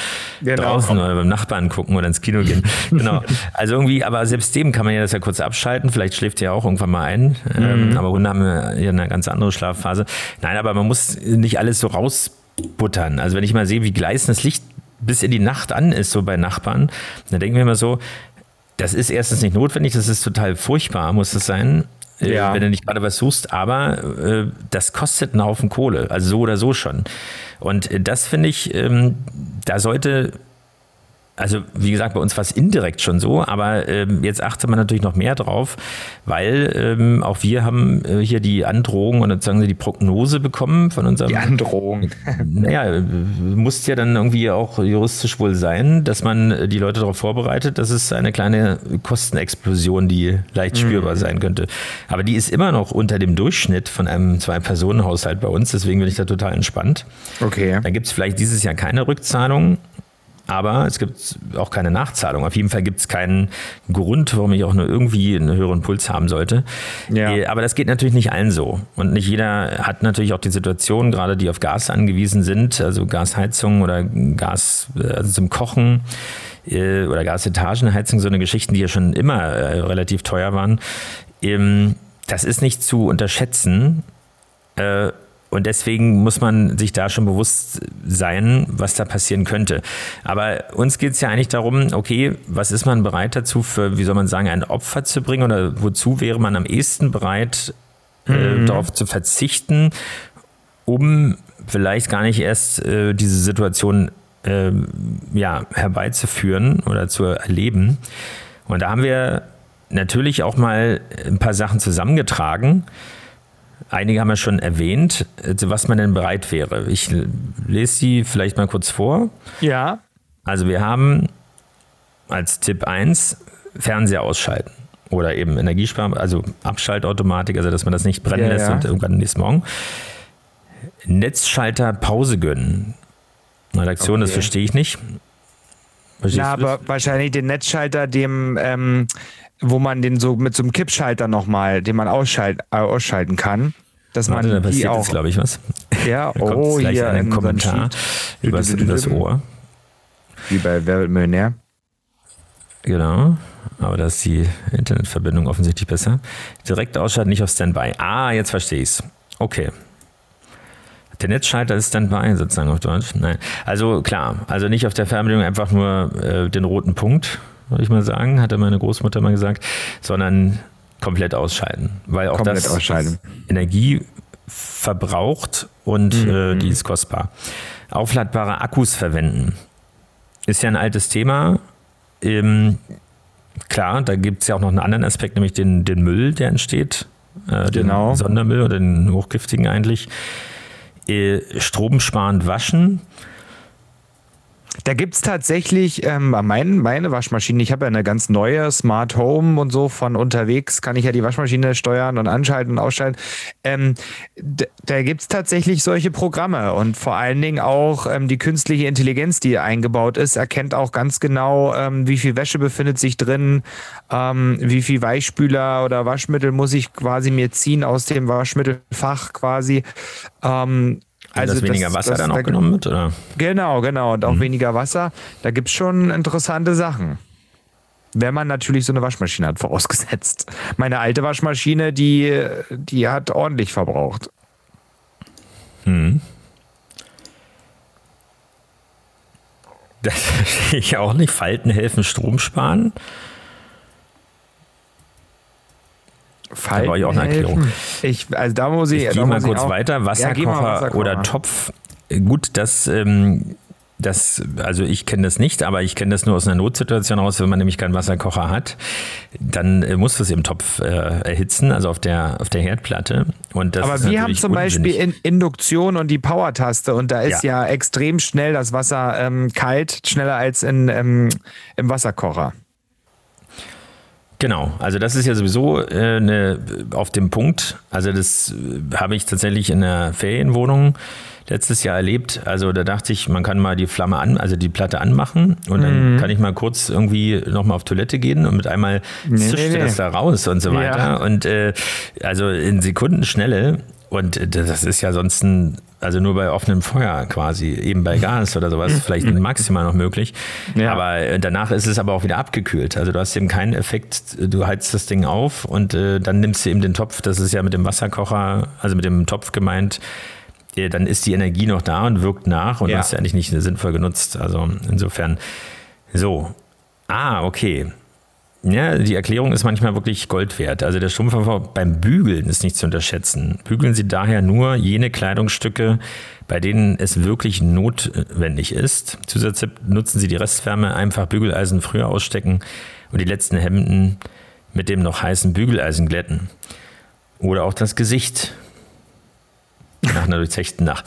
genau. 0.42 0.62
draußen 0.62 0.99
oder 0.99 1.14
beim 1.14 1.28
Nachbarn 1.28 1.68
gucken 1.68 1.96
oder 1.96 2.06
ins 2.06 2.20
Kino 2.20 2.42
gehen. 2.42 2.62
genau. 2.90 3.22
Also 3.54 3.75
irgendwie, 3.75 4.04
aber 4.04 4.26
selbst 4.26 4.54
dem 4.54 4.72
kann 4.72 4.84
man 4.84 4.94
ja 4.94 5.00
das 5.00 5.12
ja 5.12 5.18
kurz 5.18 5.40
abschalten. 5.40 5.90
Vielleicht 5.90 6.14
schläft 6.14 6.42
er 6.42 6.46
ja 6.46 6.52
auch 6.52 6.64
irgendwann 6.64 6.90
mal 6.90 7.04
ein. 7.04 7.37
Ähm, 7.56 7.90
mhm. 7.90 7.96
aber 7.96 8.11
Hunde 8.11 8.28
haben 8.28 8.42
ja 8.42 8.90
eine 8.90 9.08
ganz 9.08 9.28
andere 9.28 9.52
Schlafphase. 9.52 10.04
Nein, 10.42 10.56
aber 10.56 10.75
man 10.75 10.87
muss 10.87 11.18
nicht 11.20 11.58
alles 11.58 11.80
so 11.80 11.87
rausbuttern. 11.87 13.18
Also 13.18 13.37
wenn 13.37 13.44
ich 13.44 13.54
mal 13.54 13.66
sehe, 13.66 13.82
wie 13.82 13.92
gleißendes 13.92 14.42
Licht 14.44 14.62
bis 15.02 15.23
in 15.23 15.30
die 15.30 15.38
Nacht 15.38 15.73
an 15.73 15.92
ist, 15.92 16.11
so 16.11 16.23
bei 16.23 16.37
Nachbarn, 16.37 16.90
dann 17.30 17.40
denken 17.40 17.56
wir 17.56 17.62
immer 17.62 17.76
so, 17.76 17.99
das 18.76 18.94
ist 18.94 19.11
erstens 19.11 19.42
nicht 19.42 19.54
notwendig, 19.54 19.92
das 19.92 20.09
ist 20.09 20.23
total 20.23 20.56
furchtbar, 20.56 21.12
muss 21.12 21.35
es 21.35 21.47
sein. 21.47 21.85
Äh, 22.21 22.35
ja. 22.35 22.54
wenn 22.54 22.61
du 22.61 22.71
nicht 22.71 22.87
gerade 22.87 23.02
was 23.02 23.16
suchst, 23.16 23.52
aber 23.52 24.18
äh, 24.18 24.47
das 24.71 24.92
kostet 24.92 25.32
einen 25.32 25.42
Haufen 25.42 25.68
Kohle, 25.68 26.11
also 26.11 26.30
so 26.30 26.40
oder 26.40 26.56
so 26.56 26.73
schon. 26.73 27.04
Und 27.59 27.90
äh, 27.90 28.00
das 28.00 28.26
finde 28.26 28.49
ich, 28.49 28.75
ähm, 28.75 29.16
da 29.64 29.78
sollte 29.78 30.32
also 31.42 31.62
wie 31.75 31.90
gesagt, 31.90 32.14
bei 32.14 32.20
uns 32.20 32.37
war 32.37 32.42
es 32.42 32.52
indirekt 32.52 33.00
schon 33.00 33.18
so, 33.18 33.44
aber 33.44 33.88
ähm, 33.88 34.22
jetzt 34.22 34.42
achtet 34.42 34.70
man 34.70 34.78
natürlich 34.78 35.02
noch 35.02 35.16
mehr 35.16 35.34
drauf, 35.34 35.76
weil 36.25 36.72
ähm, 36.76 37.22
auch 37.25 37.42
wir 37.42 37.64
haben 37.64 38.04
äh, 38.04 38.25
hier 38.25 38.38
die 38.38 38.64
Androhung 38.64 39.22
und 39.22 39.30
sozusagen 39.30 39.61
die 39.66 39.75
Prognose 39.75 40.38
bekommen 40.38 40.92
von 40.92 41.04
unserem. 41.04 41.30
Die 41.30 41.37
Androhung. 41.37 42.11
naja, 42.44 43.02
muss 43.40 43.87
ja 43.88 43.96
dann 43.96 44.14
irgendwie 44.14 44.50
auch 44.50 44.78
juristisch 44.78 45.40
wohl 45.40 45.56
sein, 45.56 46.04
dass 46.04 46.22
man 46.22 46.68
die 46.68 46.78
Leute 46.78 47.00
darauf 47.00 47.16
vorbereitet, 47.16 47.78
dass 47.78 47.90
es 47.90 48.12
eine 48.12 48.30
kleine 48.30 48.78
Kostenexplosion, 49.02 50.06
die 50.06 50.38
leicht 50.54 50.76
mhm. 50.76 50.80
spürbar 50.80 51.14
mhm. 51.14 51.18
sein 51.18 51.40
könnte. 51.40 51.66
Aber 52.06 52.22
die 52.22 52.34
ist 52.34 52.50
immer 52.50 52.70
noch 52.70 52.92
unter 52.92 53.18
dem 53.18 53.34
Durchschnitt 53.34 53.88
von 53.88 54.06
einem 54.06 54.38
Zwei-Personen-Haushalt 54.38 55.40
bei 55.40 55.49
uns, 55.49 55.72
deswegen 55.72 55.99
bin 55.99 56.08
ich 56.08 56.14
da 56.14 56.25
total 56.25 56.52
entspannt. 56.52 57.04
Okay. 57.40 57.80
Dann 57.82 57.92
gibt 57.92 58.06
es 58.06 58.12
vielleicht 58.12 58.38
dieses 58.38 58.62
Jahr 58.62 58.75
keine 58.75 59.08
Rückzahlung 59.08 59.78
aber 60.46 60.87
es 60.87 60.99
gibt 60.99 61.38
auch 61.56 61.70
keine 61.70 61.90
Nachzahlung. 61.90 62.44
Auf 62.44 62.56
jeden 62.56 62.68
Fall 62.68 62.82
gibt 62.82 63.00
es 63.00 63.08
keinen 63.08 63.49
Grund, 63.92 64.37
warum 64.37 64.52
ich 64.52 64.64
auch 64.64 64.75
nur 64.75 64.88
irgendwie 64.88 65.37
einen 65.37 65.54
höheren 65.54 65.82
Puls 65.82 66.11
haben 66.11 66.28
sollte. 66.28 66.64
Ja. 67.08 67.34
Äh, 67.34 67.46
aber 67.46 67.62
das 67.62 67.75
geht 67.75 67.87
natürlich 67.87 68.14
nicht 68.14 68.32
allen 68.32 68.50
so. 68.50 68.80
Und 68.96 69.12
nicht 69.12 69.28
jeder 69.28 69.78
hat 69.78 70.02
natürlich 70.02 70.32
auch 70.32 70.38
die 70.38 70.50
Situation, 70.50 71.12
gerade 71.12 71.37
die 71.37 71.49
auf 71.49 71.61
Gas 71.61 71.90
angewiesen 71.90 72.42
sind, 72.42 72.80
also 72.80 73.06
Gasheizung 73.06 73.82
oder 73.82 74.02
Gas 74.02 74.88
also 74.96 75.30
zum 75.30 75.49
Kochen 75.49 76.00
äh, 76.66 77.04
oder 77.04 77.25
Gasetagenheizung, 77.25 78.20
so 78.20 78.28
eine 78.28 78.38
Geschichten, 78.38 78.75
die 78.75 78.80
ja 78.80 78.88
schon 78.88 79.12
immer 79.12 79.42
äh, 79.42 79.80
relativ 79.80 80.22
teuer 80.22 80.52
waren. 80.52 80.80
Ähm, 81.40 81.94
das 82.26 82.44
ist 82.44 82.62
nicht 82.62 82.82
zu 82.82 83.06
unterschätzen. 83.06 84.02
Und 85.52 85.66
deswegen 85.66 86.23
muss 86.23 86.40
man 86.40 86.78
sich 86.78 86.92
da 86.92 87.11
schon 87.11 87.26
bewusst 87.26 87.82
sein, 88.06 88.64
was 88.68 88.94
da 88.94 89.04
passieren 89.04 89.44
könnte. 89.44 89.82
Aber 90.25 90.64
uns 90.73 90.97
geht 90.97 91.12
es 91.12 91.21
ja 91.21 91.28
eigentlich 91.28 91.49
darum, 91.49 91.92
okay, 91.92 92.37
was 92.47 92.73
ist 92.73 92.87
man 92.87 93.02
bereit 93.02 93.37
dazu 93.37 93.62
für, 93.62 93.99
wie 93.99 94.04
soll 94.04 94.14
man 94.14 94.28
sagen, 94.28 94.49
ein 94.49 94.64
Opfer 94.64 95.04
zu 95.04 95.21
bringen 95.21 95.42
oder 95.42 95.82
wozu 95.82 96.23
wäre 96.23 96.40
man 96.40 96.56
am 96.56 96.64
ehesten 96.64 97.11
bereit, 97.11 97.75
äh, 98.26 98.32
mhm. 98.32 98.66
darauf 98.66 98.94
zu 98.94 99.04
verzichten, 99.04 99.90
um 100.87 101.37
vielleicht 101.66 102.09
gar 102.09 102.23
nicht 102.23 102.40
erst 102.40 102.82
äh, 102.87 103.12
diese 103.12 103.38
Situation 103.38 104.11
äh, 104.44 104.71
ja, 105.35 105.66
herbeizuführen 105.75 106.80
oder 106.87 107.09
zu 107.09 107.25
erleben. 107.25 107.99
Und 108.68 108.80
da 108.80 108.88
haben 108.88 109.02
wir 109.02 109.42
natürlich 109.90 110.44
auch 110.44 110.56
mal 110.56 111.02
ein 111.26 111.38
paar 111.38 111.52
Sachen 111.52 111.78
zusammengetragen. 111.78 112.85
Einige 113.90 114.20
haben 114.20 114.30
ja 114.30 114.36
schon 114.36 114.58
erwähnt, 114.58 115.26
was 115.44 115.88
man 115.88 115.98
denn 115.98 116.14
bereit 116.14 116.50
wäre. 116.52 116.86
Ich 116.88 117.14
lese 117.66 117.94
sie 117.94 118.24
vielleicht 118.24 118.56
mal 118.56 118.66
kurz 118.66 118.90
vor. 118.90 119.30
Ja. 119.60 119.98
Also 120.44 120.68
wir 120.68 120.80
haben 120.80 121.28
als 122.28 122.61
Tipp 122.61 122.85
1 122.85 123.38
Fernseher 123.78 124.22
ausschalten 124.22 124.72
oder 125.11 125.35
eben 125.35 125.59
Energiesparen, 125.59 126.14
also 126.14 126.42
Abschaltautomatik, 126.62 127.57
also 127.57 127.70
dass 127.70 127.85
man 127.85 127.92
das 127.92 128.04
nicht 128.04 128.22
brennen 128.22 128.44
ja, 128.44 128.48
lässt 128.48 128.68
ja. 128.68 128.74
und 128.74 128.85
irgendwann 128.85 129.16
nächsten 129.18 129.40
Morgen. 129.40 129.62
Netzschalter 131.04 131.92
Pause 131.92 132.38
gönnen. 132.38 132.94
Redaktion, 133.74 134.16
okay. 134.16 134.22
das 134.22 134.33
verstehe 134.33 134.64
ich 134.64 134.74
nicht. 134.74 134.98
Verstehst 136.20 136.42
Na, 136.42 136.52
aber 136.52 136.80
wahrscheinlich 136.87 137.30
den 137.33 137.46
Netzschalter, 137.46 138.07
dem 138.07 138.59
ähm, 138.61 139.07
wo 139.62 139.79
man 139.79 140.03
den 140.03 140.20
so 140.20 140.37
mit 140.37 140.55
so 140.55 140.62
einem 140.62 140.72
Kippschalter 140.72 141.29
nochmal, 141.29 141.83
den 141.83 141.96
man 141.96 142.09
ausschalt, 142.09 142.61
äh, 142.70 142.77
ausschalten 142.77 143.37
kann. 143.37 143.75
Dass 144.12 144.29
Warte, 144.29 144.48
man 144.48 144.62
da 144.62 144.68
passiert 144.68 144.90
auch, 144.90 144.98
jetzt, 144.98 145.11
glaube 145.11 145.29
ich, 145.31 145.38
was. 145.38 145.59
Ja, 146.07 146.33
da 146.33 146.55
oh, 146.55 146.77
gleich 146.77 146.92
hier 146.92 147.09
einen 147.09 147.31
Kommentar 147.31 147.88
über 148.42 148.59
das 148.59 149.07
Ohr. 149.07 149.40
Wie 150.51 150.59
bei 150.59 150.85
Wer 150.85 150.98
wird 150.98 151.11
Millionär? 151.11 151.55
Genau, 152.83 153.38
aber 153.79 153.96
da 153.96 154.07
ist 154.07 154.25
die 154.25 154.46
Internetverbindung 154.72 155.46
offensichtlich 155.46 155.87
besser. 155.87 156.18
Direkt 156.68 156.98
ausschalten, 156.98 157.31
nicht 157.31 157.42
auf 157.42 157.51
Standby. 157.51 157.92
Ah, 157.96 158.33
jetzt 158.33 158.51
verstehe 158.51 158.83
ich 158.83 158.88
es. 158.88 159.03
Okay. 159.38 159.70
Der 161.20 161.29
Netzschalter 161.29 161.77
ist 161.77 161.88
Standby 161.88 162.37
sozusagen 162.37 162.68
auf 162.68 162.81
Deutsch. 162.81 163.14
Nein. 163.14 163.38
Also 163.64 164.03
klar, 164.03 164.40
also 164.48 164.68
nicht 164.68 164.87
auf 164.87 164.94
der 164.94 165.07
Fernbedienung 165.07 165.44
einfach 165.44 165.70
nur 165.70 166.11
äh, 166.20 166.51
den 166.51 166.64
roten 166.64 166.94
Punkt 166.94 167.38
würde 167.68 167.83
ich 167.83 167.88
mal 167.88 168.03
sagen, 168.03 168.40
hatte 168.40 168.59
meine 168.59 168.79
Großmutter 168.79 169.20
mal 169.20 169.33
gesagt, 169.33 169.64
sondern 170.01 170.59
komplett 171.01 171.35
ausschalten. 171.35 171.90
Weil 172.07 172.29
auch 172.29 172.37
komplett 172.37 172.64
das. 172.64 173.18
Energie 173.48 174.03
verbraucht 174.46 175.68
und 175.85 176.14
mhm. 176.25 176.31
äh, 176.31 176.55
die 176.57 176.68
ist 176.68 176.85
kostbar. 176.85 177.31
Aufladbare 177.90 178.61
Akkus 178.61 178.94
verwenden. 178.94 179.55
Ist 180.46 180.62
ja 180.62 180.68
ein 180.68 180.77
altes 180.77 181.09
Thema. 181.09 181.61
Ähm, 182.22 182.79
klar, 183.68 184.03
da 184.03 184.16
gibt 184.16 184.42
es 184.42 184.48
ja 184.48 184.55
auch 184.55 184.61
noch 184.61 184.68
einen 184.68 184.79
anderen 184.79 185.05
Aspekt, 185.05 185.37
nämlich 185.37 185.53
den, 185.53 185.85
den 185.85 186.03
Müll, 186.03 186.33
der 186.33 186.48
entsteht. 186.48 187.07
Äh, 187.48 187.70
genau. 187.70 188.11
Den 188.11 188.16
Sondermüll 188.16 188.62
oder 188.62 188.79
den 188.79 189.12
hochgiftigen 189.12 189.66
eigentlich. 189.66 190.09
Äh, 191.09 191.40
stromsparend 191.59 192.46
waschen. 192.46 193.01
Da 194.85 194.94
gibt 194.94 195.14
es 195.14 195.20
tatsächlich 195.20 196.04
ähm, 196.04 196.30
mein, 196.30 196.78
meine 196.78 197.11
Waschmaschine. 197.11 197.62
Ich 197.62 197.72
habe 197.72 197.85
ja 197.85 197.88
eine 197.88 198.02
ganz 198.02 198.30
neue 198.30 198.70
Smart 198.72 199.16
Home 199.16 199.61
und 199.61 199.70
so 199.70 199.90
von 199.90 200.16
unterwegs 200.16 200.80
kann 200.80 200.96
ich 200.96 201.04
ja 201.04 201.12
die 201.12 201.22
Waschmaschine 201.22 201.74
steuern 201.74 202.16
und 202.16 202.26
anschalten 202.26 202.72
und 202.72 202.78
ausschalten. 202.78 203.18
Ähm, 203.64 203.94
da 204.87 205.02
gibt 205.02 205.20
es 205.20 205.28
tatsächlich 205.28 205.82
solche 205.82 206.11
Programme 206.11 206.72
und 206.72 206.96
vor 206.96 207.16
allen 207.16 207.42
Dingen 207.42 207.61
auch 207.61 208.06
ähm, 208.06 208.28
die 208.28 208.38
künstliche 208.38 208.87
Intelligenz, 208.87 209.40
die 209.40 209.58
eingebaut 209.58 210.16
ist, 210.16 210.37
erkennt 210.37 210.74
auch 210.74 210.90
ganz 210.90 211.20
genau, 211.20 211.74
ähm, 211.74 212.08
wie 212.08 212.16
viel 212.16 212.35
Wäsche 212.35 212.58
befindet 212.58 212.98
sich 212.98 213.18
drin, 213.18 213.62
ähm, 214.11 214.56
wie 214.58 214.82
viel 214.82 215.02
Weichspüler 215.02 215.85
oder 215.85 216.06
Waschmittel 216.06 216.50
muss 216.50 216.72
ich 216.72 216.94
quasi 216.94 217.30
mir 217.30 217.50
ziehen 217.50 217.85
aus 217.85 218.06
dem 218.06 218.26
Waschmittelfach 218.26 219.35
quasi. 219.35 219.82
Also 221.35 221.55
dass 221.55 221.62
weniger 221.62 221.95
Wasser 221.95 222.11
das, 222.11 222.21
dann 222.21 222.31
auch 222.31 222.42
genommen 222.42 222.73
wird, 222.73 222.87
oder? 222.87 223.12
Genau, 223.38 223.81
genau. 223.81 224.14
Und 224.14 224.25
auch 224.25 224.35
mhm. 224.35 224.40
weniger 224.40 224.75
Wasser. 224.75 225.12
Da 225.42 225.51
gibt 225.51 225.68
es 225.68 225.75
schon 225.75 226.11
interessante 226.11 226.75
Sachen. 226.75 227.18
Wenn 228.14 228.35
man 228.35 228.47
natürlich 228.47 228.85
so 228.85 228.92
eine 228.92 229.01
Waschmaschine 229.01 229.49
hat, 229.49 229.59
vorausgesetzt. 229.59 230.51
Meine 230.77 230.99
alte 230.99 231.23
Waschmaschine, 231.23 231.92
die, 231.92 232.45
die 232.71 233.09
hat 233.09 233.31
ordentlich 233.31 233.73
verbraucht. 233.73 234.29
Hm. 235.85 236.21
Das 240.03 240.14
verstehe 240.21 240.81
ich 240.81 240.97
auch 240.97 241.14
nicht. 241.14 241.31
Falten 241.31 241.71
helfen, 241.71 242.05
Strom 242.05 242.38
sparen. 242.38 242.92
Falten 246.52 246.84
da 246.84 246.90
war 246.90 246.98
ich 246.98 247.04
auch 247.04 247.10
eine 247.10 247.22
Erklärung. 247.22 247.66
Ich, 248.02 248.26
also 248.32 248.54
da 248.54 248.68
muss 248.68 248.90
ich, 248.90 249.04
ich 249.04 249.10
gehe 249.10 249.26
mal 249.26 249.40
kurz 249.40 249.60
auch, 249.60 249.68
weiter. 249.68 250.04
Wasserkocher, 250.04 250.42
ja, 250.42 250.62
Wasserkocher, 250.62 250.98
oder 250.98 251.22
Topf. 251.22 251.72
Gut, 252.10 252.50
das, 252.54 252.86
ähm, 252.88 253.56
das, 253.98 254.42
also 254.56 254.84
ich 254.84 255.06
kenne 255.06 255.22
das 255.22 255.38
nicht, 255.38 255.62
aber 255.62 255.82
ich 255.82 255.94
kenne 255.94 256.10
das 256.10 256.26
nur 256.26 256.36
aus 256.36 256.46
einer 256.46 256.56
Notsituation 256.56 257.18
raus, 257.18 257.40
wenn 257.40 257.48
man 257.48 257.58
nämlich 257.58 257.78
keinen 257.78 257.94
Wasserkocher 257.94 258.50
hat, 258.50 258.76
dann 259.38 259.82
äh, 259.82 259.96
muss 259.96 260.16
du 260.16 260.24
es 260.24 260.30
im 260.30 260.42
Topf 260.42 260.80
äh, 260.80 260.84
erhitzen, 260.84 261.72
also 261.72 261.88
auf 261.88 261.98
der, 261.98 262.38
auf 262.40 262.48
der 262.48 262.62
Herdplatte. 262.62 263.26
Aber 263.54 264.02
wir 264.02 264.22
haben 264.22 264.34
zum 264.34 264.52
unsinnig. 264.52 264.52
Beispiel 264.52 264.94
in 264.94 265.14
Induktion 265.22 265.96
und 265.96 266.08
die 266.10 266.18
Power-Taste 266.18 266.94
und 266.94 267.10
da 267.10 267.22
ist 267.22 267.44
ja, 267.44 267.64
ja 267.64 267.68
extrem 267.68 268.18
schnell 268.18 268.52
das 268.52 268.72
Wasser 268.72 269.14
ähm, 269.18 269.52
kalt, 269.54 270.00
schneller 270.06 270.34
als 270.34 270.62
in, 270.62 270.88
ähm, 270.88 271.28
im 271.76 271.88
Wasserkocher. 271.88 272.52
Genau, 274.42 274.72
also 274.81 274.98
das 274.98 275.14
ist 275.14 275.24
ja 275.24 275.37
sowieso 275.37 275.78
äh, 275.78 276.18
ne, 276.18 276.59
auf 276.94 277.11
dem 277.11 277.31
Punkt. 277.31 277.76
Also 277.92 278.11
das 278.11 278.52
äh, 278.52 278.96
habe 278.96 279.14
ich 279.14 279.24
tatsächlich 279.24 279.70
in 279.70 279.83
der 279.83 280.12
Ferienwohnung 280.14 280.98
letztes 281.48 281.85
Jahr 281.85 281.94
erlebt. 281.94 282.40
Also 282.44 282.72
da 282.72 282.83
dachte 282.83 283.12
ich, 283.12 283.28
man 283.28 283.44
kann 283.44 283.61
mal 283.61 283.76
die 283.76 283.87
Flamme 283.87 284.18
an, 284.18 284.38
also 284.38 284.57
die 284.57 284.68
Platte 284.68 285.00
anmachen 285.00 285.59
und 285.68 285.83
dann 285.83 286.14
mhm. 286.14 286.18
kann 286.18 286.28
ich 286.28 286.40
mal 286.40 286.52
kurz 286.52 286.88
irgendwie 286.88 287.40
nochmal 287.46 287.76
auf 287.76 287.85
Toilette 287.85 288.18
gehen 288.18 288.44
und 288.44 288.57
mit 288.57 288.66
einmal 288.66 289.00
nee, 289.28 289.37
zischte 289.37 289.68
nee, 289.68 289.68
nee. 289.74 289.78
das 289.78 289.94
da 289.94 290.09
raus 290.09 290.48
und 290.48 290.61
so 290.61 290.74
weiter. 290.74 290.98
Ja. 290.98 291.16
Und 291.18 291.44
äh, 291.44 291.72
also 292.24 292.48
in 292.48 292.83
Sekundenschnelle 292.83 293.78
und 294.09 294.38
äh, 294.38 294.48
das 294.48 294.83
ist 294.83 295.02
ja 295.02 295.12
sonst 295.12 295.44
ein, 295.44 295.76
also 296.02 296.20
nur 296.20 296.34
bei 296.34 296.50
offenem 296.50 296.82
Feuer 296.82 297.26
quasi, 297.26 297.72
eben 297.72 298.04
bei 298.04 298.18
Gas 298.18 298.56
oder 298.56 298.70
sowas, 298.70 298.92
vielleicht 299.04 299.26
maximal 299.26 299.84
noch 299.84 299.94
möglich. 299.94 300.34
Ja. 300.74 300.92
Aber 300.92 301.18
äh, 301.18 301.38
danach 301.38 301.70
ist 301.70 301.86
es 301.86 301.98
aber 301.98 302.12
auch 302.12 302.24
wieder 302.24 302.38
abgekühlt. 302.38 302.96
Also 302.96 303.12
du 303.12 303.18
hast 303.18 303.36
eben 303.36 303.48
keinen 303.48 303.72
Effekt, 303.72 304.36
du 304.38 304.66
heizt 304.66 304.94
das 304.94 305.06
Ding 305.06 305.24
auf 305.24 305.64
und 305.64 305.94
äh, 305.94 306.20
dann 306.20 306.40
nimmst 306.40 306.66
du 306.66 306.70
eben 306.70 306.80
den 306.80 306.94
Topf, 306.94 307.22
das 307.22 307.38
ist 307.38 307.52
ja 307.52 307.62
mit 307.62 307.72
dem 307.72 307.84
Wasserkocher, 307.84 308.68
also 308.80 308.96
mit 308.96 309.04
dem 309.04 309.26
Topf 309.26 309.52
gemeint, 309.52 310.00
äh, 310.76 310.88
dann 310.88 311.06
ist 311.06 311.26
die 311.26 311.32
Energie 311.32 311.66
noch 311.66 311.82
da 311.82 312.06
und 312.06 312.22
wirkt 312.22 312.46
nach 312.46 312.80
und 312.80 312.90
ja. 312.90 312.98
hast 312.98 313.12
ja 313.12 313.18
eigentlich 313.18 313.34
nicht 313.34 313.50
sinnvoll 313.50 313.92
genutzt. 313.92 314.36
Also 314.36 314.68
insofern 314.88 315.38
so. 316.12 316.54
Ah, 317.08 317.44
okay. 317.44 317.92
Ja, 318.64 318.96
die 318.96 319.16
Erklärung 319.16 319.53
ist 319.53 319.64
manchmal 319.64 319.94
wirklich 319.94 320.29
Gold 320.29 320.57
wert. 320.61 320.85
Also 320.85 321.01
der 321.01 321.09
Strumpfverfall 321.09 321.70
beim 321.75 322.01
Bügeln 322.01 322.46
ist 322.46 322.62
nicht 322.62 322.77
zu 322.77 322.87
unterschätzen. 322.87 323.59
Bügeln 323.64 323.92
Sie 323.94 324.07
daher 324.07 324.40
nur 324.40 324.77
jene 324.77 325.11
Kleidungsstücke, 325.11 325.98
bei 326.46 326.61
denen 326.61 326.96
es 326.96 327.25
wirklich 327.25 327.61
notwendig 327.61 328.72
ist. 328.72 329.18
Zusatztipp, 329.27 329.81
nutzen 329.88 330.20
Sie 330.20 330.29
die 330.29 330.37
Restwärme, 330.37 330.94
einfach 330.94 331.27
Bügeleisen 331.27 331.81
früher 331.81 332.07
ausstecken 332.07 332.61
und 333.11 333.20
die 333.20 333.25
letzten 333.25 333.57
Hemden 333.57 334.18
mit 334.75 334.88
dem 334.88 335.03
noch 335.03 335.22
heißen 335.22 335.53
Bügeleisen 335.53 336.09
glätten. 336.09 336.48
Oder 337.40 337.64
auch 337.64 337.75
das 337.75 337.96
Gesicht 337.96 338.55
nach 340.03 340.27
einer 340.27 340.37
durchzechten 340.37 340.87
Nacht. 340.87 341.05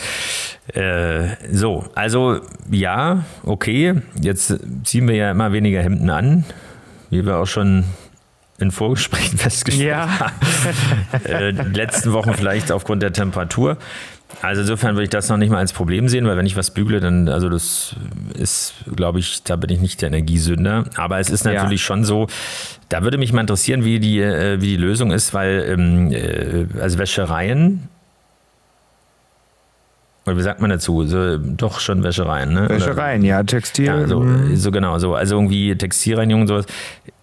Äh, 0.74 1.28
so, 1.54 1.86
also 1.96 2.41
ja, 2.70 3.24
okay, 3.44 4.02
jetzt 4.22 4.60
ziehen 4.84 5.08
wir 5.08 5.15
ja 5.15 5.32
immer 5.32 5.54
weniger 5.54 5.82
Hemden 5.82 6.10
an 6.10 6.44
wie 7.15 7.25
wir 7.25 7.38
auch 7.38 7.47
schon 7.47 7.86
in 8.58 8.71
Vorgesprächen 8.71 9.38
festgestellt 9.38 9.89
ja. 9.89 10.19
haben. 10.19 10.36
äh, 11.25 11.51
letzten 11.51 12.13
Wochen 12.13 12.34
vielleicht 12.34 12.71
aufgrund 12.71 13.04
der 13.04 13.13
Temperatur. 13.13 13.78
Also 14.41 14.62
insofern 14.62 14.95
würde 14.95 15.04
ich 15.04 15.10
das 15.10 15.30
noch 15.30 15.38
nicht 15.38 15.49
mal 15.49 15.60
als 15.60 15.71
Problem 15.71 16.10
sehen, 16.10 16.25
weil 16.25 16.36
wenn 16.36 16.45
ich 16.45 16.58
was 16.58 16.71
bügle, 16.71 16.99
dann, 16.99 17.30
also 17.30 17.47
das 17.47 17.95
ist, 18.34 18.73
glaube 18.95 19.19
ich, 19.19 19.43
da 19.43 19.56
bin 19.56 19.69
ich 19.69 19.80
nicht 19.80 20.01
der 20.01 20.08
Energiesünder. 20.08 20.86
Aber 20.97 21.19
es 21.19 21.30
ist 21.30 21.45
natürlich 21.45 21.82
ja. 21.82 21.86
schon 21.86 22.04
so, 22.04 22.28
da 22.89 23.04
würde 23.04 23.17
mich 23.17 23.34
mal 23.34 23.41
interessieren, 23.41 23.86
wie 23.86 23.99
die, 23.99 24.19
äh, 24.19 24.60
wie 24.62 24.67
die 24.67 24.78
Lösung 24.78 25.12
ist, 25.12 25.34
weil 25.34 25.65
ähm, 25.67 26.12
äh, 26.12 26.65
also 26.82 26.97
Wäschereien 26.97 27.88
wie 30.26 30.42
sagt 30.42 30.60
man 30.60 30.70
dazu? 30.70 31.06
So, 31.06 31.38
doch 31.38 31.80
schon 31.80 32.04
Wäschereien, 32.04 32.54
ne? 32.54 32.68
Wäschereien, 32.70 33.22
Oder, 33.22 33.30
ja, 33.30 33.44
Textil. 33.44 33.86
Ja, 33.86 34.08
so, 34.08 34.26
so 34.56 34.72
genau, 34.72 34.98
so. 34.98 35.14
Also 35.14 35.36
irgendwie 35.36 35.76
Textilreinigung 35.76 36.42
und 36.42 36.48
sowas. 36.48 36.66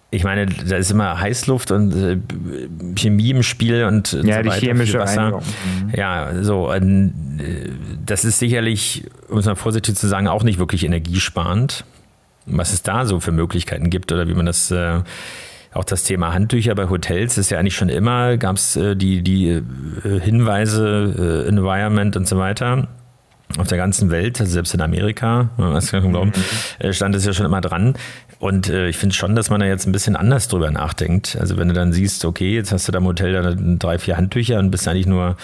Ich 0.09 0.23
meine, 0.23 0.45
da 0.45 0.77
ist 0.77 0.91
immer 0.91 1.19
Heißluft 1.19 1.71
und 1.71 1.95
äh, 1.95 2.17
Chemie 2.95 3.31
im 3.31 3.43
Spiel 3.43 3.85
und 3.85 4.13
ja, 4.23 4.43
so 4.43 4.49
die 4.49 4.51
chemische 4.51 4.99
Wasser. 4.99 5.39
Mhm. 5.39 5.91
Ja, 5.95 6.29
so. 6.41 6.71
Äh, 6.71 7.09
das 8.05 8.23
ist 8.23 8.39
sicherlich, 8.39 9.05
um 9.27 9.39
es 9.39 9.45
mal 9.45 9.55
vorsichtig 9.55 9.95
zu 9.95 10.07
sagen, 10.07 10.27
auch 10.27 10.43
nicht 10.43 10.59
wirklich 10.59 10.85
energiesparend. 10.85 11.83
Was 12.45 12.73
es 12.73 12.83
da 12.83 13.05
so 13.05 13.19
für 13.19 13.31
Möglichkeiten 13.31 13.89
gibt 13.89 14.11
oder 14.11 14.27
wie 14.27 14.33
man 14.33 14.45
das 14.45 14.69
äh, 14.69 14.99
auch 15.73 15.83
das 15.83 16.03
Thema 16.03 16.33
Handtücher 16.33 16.75
bei 16.75 16.89
Hotels 16.89 17.37
ist 17.37 17.49
ja 17.49 17.59
eigentlich 17.59 17.75
schon 17.75 17.89
immer, 17.89 18.37
gab 18.37 18.57
es 18.57 18.75
äh, 18.75 18.95
die, 18.95 19.21
die 19.21 19.47
äh, 19.49 19.61
Hinweise, 20.19 21.43
äh, 21.45 21.49
Environment 21.49 22.15
und 22.15 22.27
so 22.27 22.37
weiter 22.37 22.87
auf 23.57 23.67
der 23.67 23.77
ganzen 23.77 24.09
Welt, 24.09 24.39
also 24.39 24.51
selbst 24.51 24.73
in 24.73 24.81
Amerika, 24.81 25.49
glauben, 25.57 26.31
mhm. 26.81 26.93
Stand 26.93 27.15
es 27.15 27.25
ja 27.25 27.33
schon 27.33 27.45
immer 27.45 27.61
dran. 27.61 27.93
Und 28.39 28.67
äh, 28.69 28.87
ich 28.87 28.97
finde 28.97 29.15
schon, 29.15 29.35
dass 29.35 29.49
man 29.49 29.59
da 29.59 29.67
jetzt 29.67 29.85
ein 29.85 29.91
bisschen 29.91 30.15
anders 30.15 30.47
drüber 30.47 30.71
nachdenkt. 30.71 31.37
Also 31.39 31.57
wenn 31.57 31.67
du 31.67 31.73
dann 31.73 31.93
siehst, 31.93 32.25
okay, 32.25 32.55
jetzt 32.55 32.71
hast 32.71 32.87
du 32.87 32.91
da 32.91 32.97
im 32.97 33.05
Hotel 33.05 33.33
dann 33.33 33.79
drei, 33.79 33.99
vier 33.99 34.17
Handtücher 34.17 34.59
und 34.59 34.71
bist 34.71 34.87
eigentlich 34.87 35.05
nur 35.05 35.37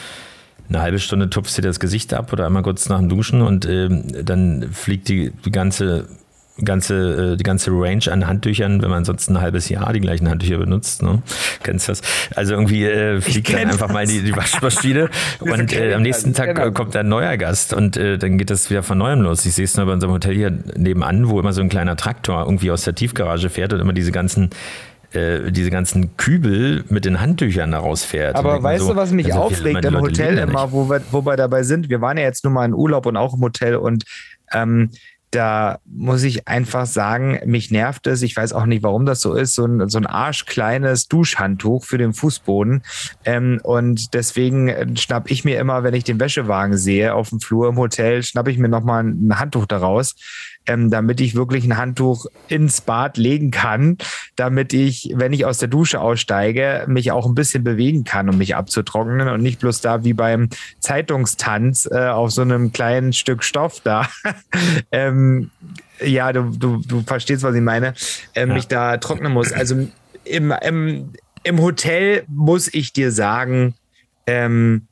eine 0.70 0.82
halbe 0.82 1.00
Stunde 1.00 1.30
tupfst 1.30 1.58
dir 1.58 1.62
das 1.62 1.80
Gesicht 1.80 2.14
ab 2.14 2.32
oder 2.32 2.46
einmal 2.46 2.62
kurz 2.62 2.90
nach 2.90 3.00
dem 3.00 3.10
Duschen 3.10 3.42
und 3.42 3.66
äh, 3.66 3.90
dann 4.24 4.70
fliegt 4.72 5.08
die, 5.08 5.32
die 5.46 5.52
ganze 5.52 6.08
ganze, 6.64 7.34
äh, 7.34 7.38
die 7.38 7.44
ganze 7.44 7.72
Range 7.72 8.04
an 8.12 8.28
Handtüchern, 8.28 8.82
wenn 8.82 8.90
man 8.90 9.06
sonst 9.06 9.30
ein 9.30 9.42
halbes 9.42 9.70
Jahr 9.70 9.92
die 9.94 10.00
gleichen 10.00 10.30
Handtücher 10.30 10.58
benutzt. 10.58 11.04
Ne? 11.04 11.22
Kennst 11.64 11.88
du 11.88 11.92
das? 11.92 12.02
Also 12.36 12.54
irgendwie 12.54 12.86
äh, 12.86 13.22
fliegt 13.22 13.54
dann 13.54 13.70
einfach 13.70 13.92
mal 13.92 14.06
die, 14.06 14.22
die 14.22 14.36
Waschmaschine 14.36 15.10
und 15.40 15.74
äh, 15.74 15.94
am 15.94 16.02
nächsten 16.02 16.34
Tag 16.34 16.56
genau. 16.56 16.72
kommt 16.72 16.96
ein 16.96 17.08
neuer 17.08 17.38
Gast 17.38 17.74
und 17.74 17.98
äh, 17.98 18.18
dann 18.18 18.38
geht 18.38 18.50
das 18.50 18.70
wieder 18.70 18.84
von 18.84 18.98
neuem 18.98 19.22
los. 19.22 19.46
Ich 19.46 19.54
sehe 19.54 19.66
es 19.66 19.76
nur 19.78 19.86
bei 19.86 19.94
unserem 19.94 20.14
Hotel 20.14 20.36
hier 20.36 20.52
nebenan, 20.76 21.30
wo 21.30 21.40
immer 21.40 21.54
so 21.54 21.62
ein 21.62 21.70
kleiner 21.70 21.96
Traktor 21.96 22.44
irgendwie 22.46 22.72
aus 22.72 22.84
der 22.84 22.96
Tiefgarage 22.96 23.50
fährt 23.50 23.74
und 23.74 23.80
immer 23.80 23.94
diese 23.94 24.12
ganzen 24.12 24.50
äh, 25.12 25.52
diese 25.52 25.72
ganzen 25.72 26.18
Kübel 26.18 26.84
mit 26.90 27.06
den 27.06 27.20
Handtüchern 27.20 27.72
daraus 27.72 28.04
fährt. 28.04 28.36
Aber 28.36 28.62
weißt 28.62 28.84
so, 28.84 28.92
du, 28.92 28.96
was 28.96 29.12
mich 29.12 29.34
also 29.34 29.40
aufregt 29.46 29.84
im 29.84 30.00
Hotel 30.00 30.38
immer, 30.38 30.72
wo 30.72 30.88
wir, 30.88 31.02
wo 31.12 31.26
wir 31.26 31.36
dabei 31.36 31.64
sind? 31.64 31.90
Wir 31.90 32.00
waren 32.02 32.18
ja 32.18 32.24
jetzt 32.24 32.44
nur 32.44 32.54
mal 32.54 32.66
in 32.66 32.74
Urlaub 32.74 33.08
und 33.08 33.18
auch 33.18 33.34
im 33.34 33.42
Hotel 33.42 33.76
und 33.76 34.04
ähm, 34.54 34.92
da 35.32 35.80
muss 35.86 36.24
ich 36.24 36.48
einfach 36.48 36.86
sagen, 36.86 37.40
mich 37.46 37.72
nervt 37.72 38.08
es. 38.08 38.22
Ich 38.22 38.36
weiß 38.36 38.54
auch 38.54 38.66
nicht, 38.66 38.84
warum 38.84 39.06
das 39.06 39.22
so 39.22 39.34
ist. 39.34 39.56
So 39.56 39.66
ein, 39.66 39.88
so 39.90 39.98
ein 39.98 40.08
arschkleines 40.08 41.08
Duschhandtuch 41.08 41.84
für 41.86 41.98
den 41.98 42.14
Fußboden. 42.14 42.84
Ähm, 43.26 43.60
und 43.64 44.14
deswegen 44.14 44.98
schnapp 44.98 45.30
ich 45.30 45.46
mir 45.46 45.60
immer, 45.60 45.84
wenn 45.84 45.94
ich 45.94 46.04
den 46.04 46.20
Wäschewagen 46.20 46.78
sehe 46.78 47.14
auf 47.14 47.30
dem 47.30 47.40
Flur 47.40 47.70
im 47.70 47.78
Hotel, 47.78 48.24
schnapp 48.24 48.48
ich 48.48 48.58
mir 48.58 48.70
nochmal 48.70 49.04
ein 49.04 49.40
Handtuch 49.40 49.66
daraus 49.66 50.16
ähm, 50.66 50.90
damit 50.90 51.22
ich 51.22 51.36
wirklich 51.36 51.66
ein 51.66 51.78
Handtuch 51.78 52.26
ins 52.48 52.82
Bad 52.82 53.18
legen 53.18 53.52
kann, 53.52 53.98
damit 54.36 54.74
ich, 54.74 55.12
wenn 55.16 55.34
ich 55.34 55.46
aus 55.46 55.58
der 55.58 55.68
Dusche 55.68 56.00
aussteige, 56.00 56.86
mich 56.88 57.12
auch 57.12 57.26
ein 57.26 57.36
bisschen 57.36 57.64
bewegen 57.64 58.04
kann, 58.04 58.30
um 58.30 58.38
mich 58.38 58.56
abzutrocknen 58.56 59.28
und 59.30 59.42
nicht 59.42 59.60
bloß 59.60 59.82
da 59.82 60.04
wie 60.04 60.14
beim 60.14 60.50
Zeitungstanz 60.80 61.88
äh, 61.92 62.08
auf 62.08 62.32
so 62.32 62.42
einem 62.42 62.72
kleinen 62.72 63.14
Stück 63.14 63.44
Stoff 63.44 63.82
da. 63.82 64.08
ähm, 64.92 65.50
ja, 66.02 66.32
du, 66.32 66.52
du, 66.52 66.82
du 66.86 67.02
verstehst, 67.02 67.44
was 67.44 67.56
ich 67.56 67.62
meine, 67.62 67.94
äh, 68.34 68.42
ja. 68.42 68.54
mich 68.54 68.68
da 68.68 68.98
trocknen 68.98 69.34
muss. 69.34 69.52
Also 69.52 69.88
im, 70.24 70.54
im, 70.62 71.14
im 71.44 71.62
Hotel 71.62 72.24
muss 72.28 72.74
ich 72.74 72.94
dir 72.94 73.12
sagen, 73.12 73.76
ähm, 74.28 74.88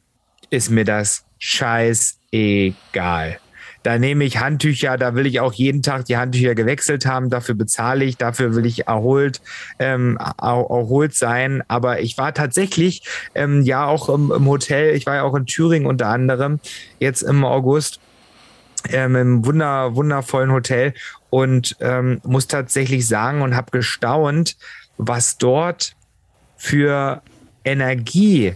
ist 0.50 0.72
mir 0.72 0.86
das 0.86 1.26
scheißegal. 1.40 3.40
Da 3.88 3.98
nehme 3.98 4.26
ich 4.26 4.42
Handtücher, 4.42 4.98
da 4.98 5.16
will 5.16 5.26
ich 5.26 5.40
auch 5.40 5.54
jeden 5.54 5.82
Tag 5.82 6.04
die 6.04 6.18
Handtücher 6.18 6.56
gewechselt 6.56 7.06
haben, 7.06 7.30
dafür 7.30 7.56
bezahle 7.56 8.04
ich, 8.04 8.18
dafür 8.18 8.54
will 8.54 8.66
ich 8.66 8.86
erholt, 8.86 9.40
ähm, 9.80 10.20
erholt 10.42 11.16
sein. 11.16 11.64
Aber 11.70 12.02
ich 12.02 12.18
war 12.18 12.34
tatsächlich 12.34 13.04
ähm, 13.34 13.62
ja 13.62 13.86
auch 13.86 14.10
im, 14.10 14.30
im 14.30 14.46
Hotel, 14.46 14.94
ich 14.94 15.06
war 15.06 15.16
ja 15.16 15.24
auch 15.24 15.36
in 15.36 15.46
Thüringen 15.46 15.88
unter 15.88 16.08
anderem, 16.08 16.60
jetzt 17.00 17.22
im 17.22 17.46
August. 17.46 18.02
Ähm, 18.90 19.16
im 19.16 19.46
wunder, 19.46 19.96
wundervollen 19.96 20.52
Hotel 20.52 20.94
und 21.30 21.78
ähm, 21.80 22.20
muss 22.26 22.48
tatsächlich 22.48 23.08
sagen 23.08 23.42
und 23.42 23.56
habe 23.56 23.72
gestaunt, 23.72 24.58
was 24.98 25.38
dort 25.38 25.96
für 26.58 27.22
Energie 27.64 28.54